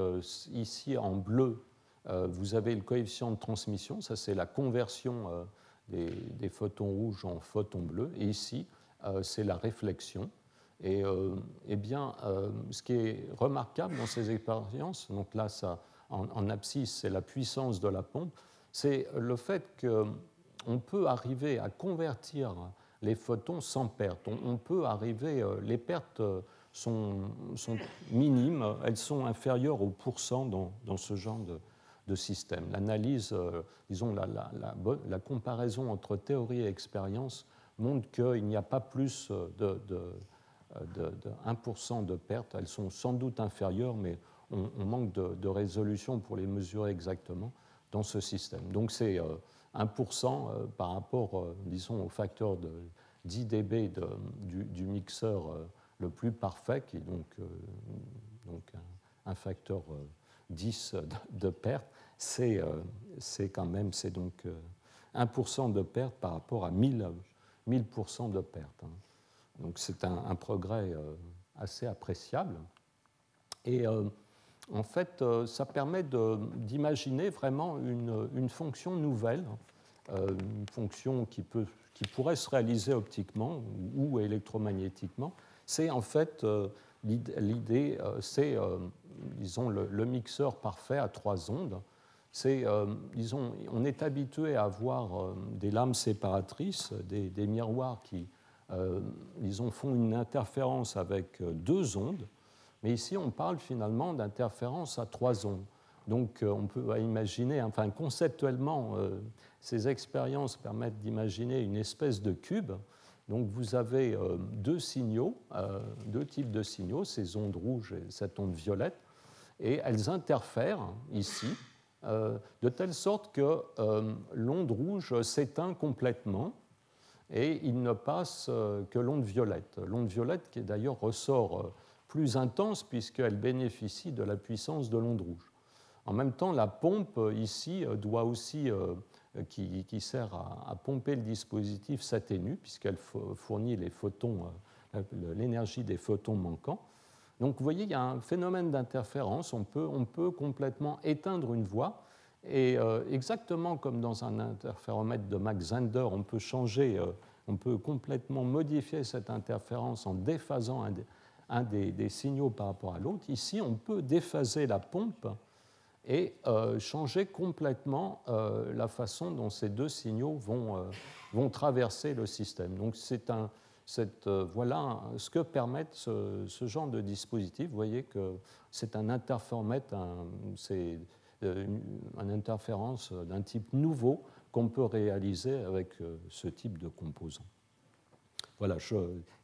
[0.52, 1.64] ici en bleu,
[2.06, 5.46] vous avez le coefficient de transmission, ça c'est la conversion
[5.90, 8.66] des, photons rouges en photons bleus, et ici
[9.22, 10.32] c'est la réflexion.
[10.82, 11.04] Et
[11.68, 12.16] eh bien,
[12.72, 17.22] ce qui est remarquable dans ces expériences, donc là ça, en, en abscisse c'est la
[17.22, 18.34] puissance de la pompe,
[18.72, 22.56] c'est le fait qu'on peut arriver à convertir
[23.02, 24.28] les photons sans perte.
[24.28, 26.42] On, peut arriver, euh, les pertes euh,
[26.72, 27.30] sont,
[28.12, 31.60] minimes, elles sont inférieures au pourcent dans, ce genre de,
[32.14, 32.66] système.
[32.74, 34.28] L'analyse, euh, disons, la,
[35.08, 37.48] la, comparaison entre théorie et expérience
[37.80, 40.02] montre qu'il n'y a pas plus de, de,
[41.48, 42.54] 1% de pertes.
[42.54, 44.20] Elles sont sans doute inférieures, mais
[44.52, 47.54] on, manque de, résolution pour les mesurer exactement
[47.94, 48.74] dans ce système.
[48.74, 49.18] Donc c'est
[49.76, 52.72] 1% euh, par rapport, euh, disons, au facteur de
[53.26, 53.92] 10 dB
[54.40, 55.70] du, mixeur euh,
[56.00, 57.28] le plus parfait, qui est donc,
[58.46, 58.64] donc
[59.26, 59.84] un, facteur
[60.50, 60.96] 10
[61.32, 61.86] de, perte,
[62.18, 62.60] c'est
[63.50, 64.46] quand même c'est donc
[65.14, 67.08] 1% de perte par rapport à 1000,
[67.70, 68.84] 1000% de perte.
[68.84, 68.90] Hein.
[69.60, 70.92] Donc c'est un, progrès
[71.56, 72.56] assez appréciable.
[73.64, 73.86] Et
[74.74, 79.44] en fait, euh, ça permet d'imaginer vraiment une, fonction nouvelle,
[80.12, 81.44] euh, une fonction qui,
[82.14, 83.62] pourrait se réaliser optiquement
[83.96, 85.34] ou, électromagnétiquement.
[85.66, 86.68] C'est en fait euh,
[87.04, 88.58] l'idée, c'est
[89.38, 91.80] disons le, mixeur parfait à trois ondes.
[92.34, 92.66] C'est,
[93.14, 98.28] disons, on est habitué à avoir des lames séparatrices, des, des miroirs qui,
[99.38, 102.26] disons, font une interférence avec deux ondes.
[102.84, 105.66] Mais ici, on parle finalement d'interférence à trois ondes.
[106.08, 109.22] Donc, euh, on peut imaginer, enfin, conceptuellement, euh,
[109.60, 112.72] ces expériences permettent d'imaginer une espèce de cube.
[113.30, 115.38] Donc, vous avez euh, deux signaux,
[116.08, 119.00] deux types de signaux, ces ondes rouges et cette onde violette,
[119.60, 121.48] et elles interfèrent ici,
[122.04, 123.62] de telle sorte que
[124.34, 126.54] l'onde rouge s'éteint complètement
[127.32, 128.48] et il ne passe
[128.90, 129.80] que l'onde violette.
[129.86, 131.72] L'onde violette qui d'ailleurs ressort
[132.12, 135.50] plus intense puisqu'elle bénéficie de la puissance de l'onde rouge.
[136.06, 138.70] En même temps, la pompe ici doit aussi,
[139.48, 142.98] qui, sert à, pomper le dispositif, s'atténue puisqu'elle
[143.36, 144.52] fournit les photons,
[145.38, 146.82] l'énergie des photons manquants.
[147.40, 149.54] Donc vous voyez, il y a un phénomène d'interférence.
[149.54, 152.04] On peut, on peut complètement éteindre une voie.
[152.44, 157.06] Et euh, exactement comme dans un interféromètre de Max Zender, on peut changer, euh,
[157.48, 160.94] on peut complètement modifier cette interférence en déphasant un,
[161.64, 163.30] des, signaux par rapport à l'autre.
[163.30, 165.28] Ici, on peut déphaser la pompe
[166.06, 170.90] et euh, changer complètement la façon dont ces deux signaux vont,
[171.34, 172.76] vont traverser le système.
[172.76, 173.50] Donc c'est un,
[174.28, 177.70] euh, voilà ce que permettent ce, genre de dispositif.
[177.70, 178.38] Vous voyez que
[178.70, 179.10] c'est un
[180.56, 181.00] c'est
[181.44, 187.46] euh, une, interférence d'un type nouveau qu'on peut réaliser avec euh, ce type de composant.
[188.60, 188.78] Voilà,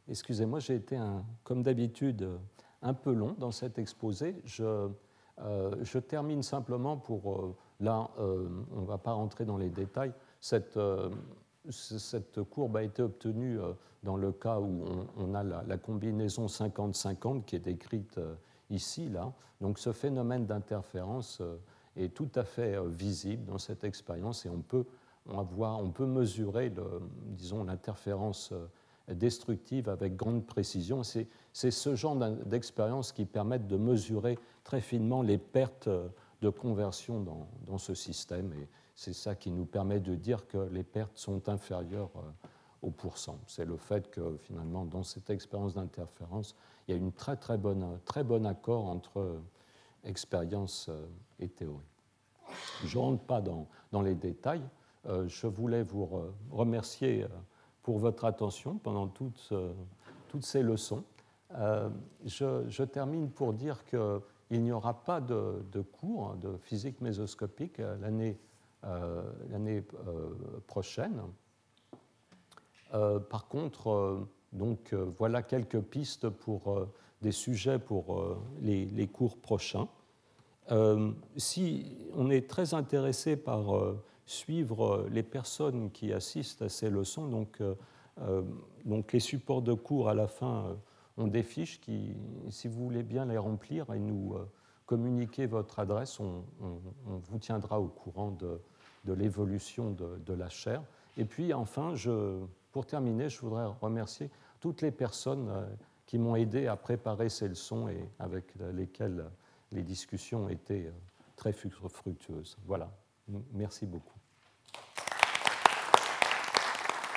[0.08, 0.98] excusez-moi, j'ai été,
[1.44, 2.28] comme d'habitude,
[2.82, 4.36] un peu long dans cet exposé.
[4.44, 4.88] Je,
[5.82, 10.78] je termine simplement pour, là, on ne va pas rentrer dans les détails, cette,
[12.50, 13.72] courbe a été obtenue euh,
[14.02, 14.84] dans le cas où
[15.16, 18.34] on, a la, combinaison 50-50 qui est décrite euh,
[18.70, 19.08] ici.
[19.08, 19.32] Là.
[19.60, 21.56] Donc ce phénomène d'interférence euh,
[21.96, 24.84] est tout à fait visible dans cette expérience et on peut,
[25.26, 26.72] on peut mesurer
[27.36, 28.54] disons, l'interférence
[29.14, 31.02] destructive avec grande précision.
[31.02, 32.16] C'est ce genre
[32.46, 35.88] d'expérience qui permettent de mesurer très finement les pertes
[36.40, 38.52] de conversion dans, dans ce système.
[38.52, 38.68] Et
[38.98, 42.48] c'est ça qui nous permet de dire que les pertes sont inférieures euh,
[42.82, 43.38] au pourcent.
[43.46, 46.56] C'est le fait que finalement, dans cette expérience d'interférence,
[46.88, 49.40] il y a une très très bonne, très bon accord entre euh,
[50.02, 51.06] expérience euh,
[51.38, 51.86] et théorie.
[52.84, 54.64] Je ne rentre pas dans, dans, les détails.
[55.04, 56.08] Je voulais vous
[56.50, 57.26] remercier
[57.88, 59.50] pour votre attention pendant toutes,
[60.28, 61.04] toutes ces leçons.
[62.26, 67.78] Je, je termine pour dire qu'il n'y aura pas de, de, cours de physique mésoscopique
[67.78, 68.36] l'année
[68.84, 70.28] euh, l'année euh,
[70.68, 71.20] prochaine.
[72.94, 74.20] Euh, par contre,
[74.52, 76.86] donc, voilà quelques pistes pour
[77.20, 79.88] des sujets pour les, cours prochains.
[81.36, 83.94] si on est très intéressé par
[84.30, 87.62] suivre les personnes qui assistent à ces leçons, donc,
[88.84, 90.76] donc les supports de cours à la fin
[91.16, 92.14] ont des fiches qui,
[92.50, 94.34] si vous voulez bien les remplir et nous
[94.88, 96.44] communiquer votre adresse, on,
[97.04, 98.60] vous tiendra au courant de,
[99.14, 100.82] l'évolution de, la chaire.
[101.18, 101.94] Et puis enfin,
[102.72, 104.30] pour terminer, je voudrais remercier
[104.60, 105.66] toutes les personnes euh,
[106.06, 109.24] qui m'ont aidé à préparer ces leçons et avec lesquelles
[109.72, 110.92] les discussions étaient euh,
[111.36, 112.56] très fructueuses.
[112.66, 112.90] Voilà,
[113.52, 114.17] merci beaucoup.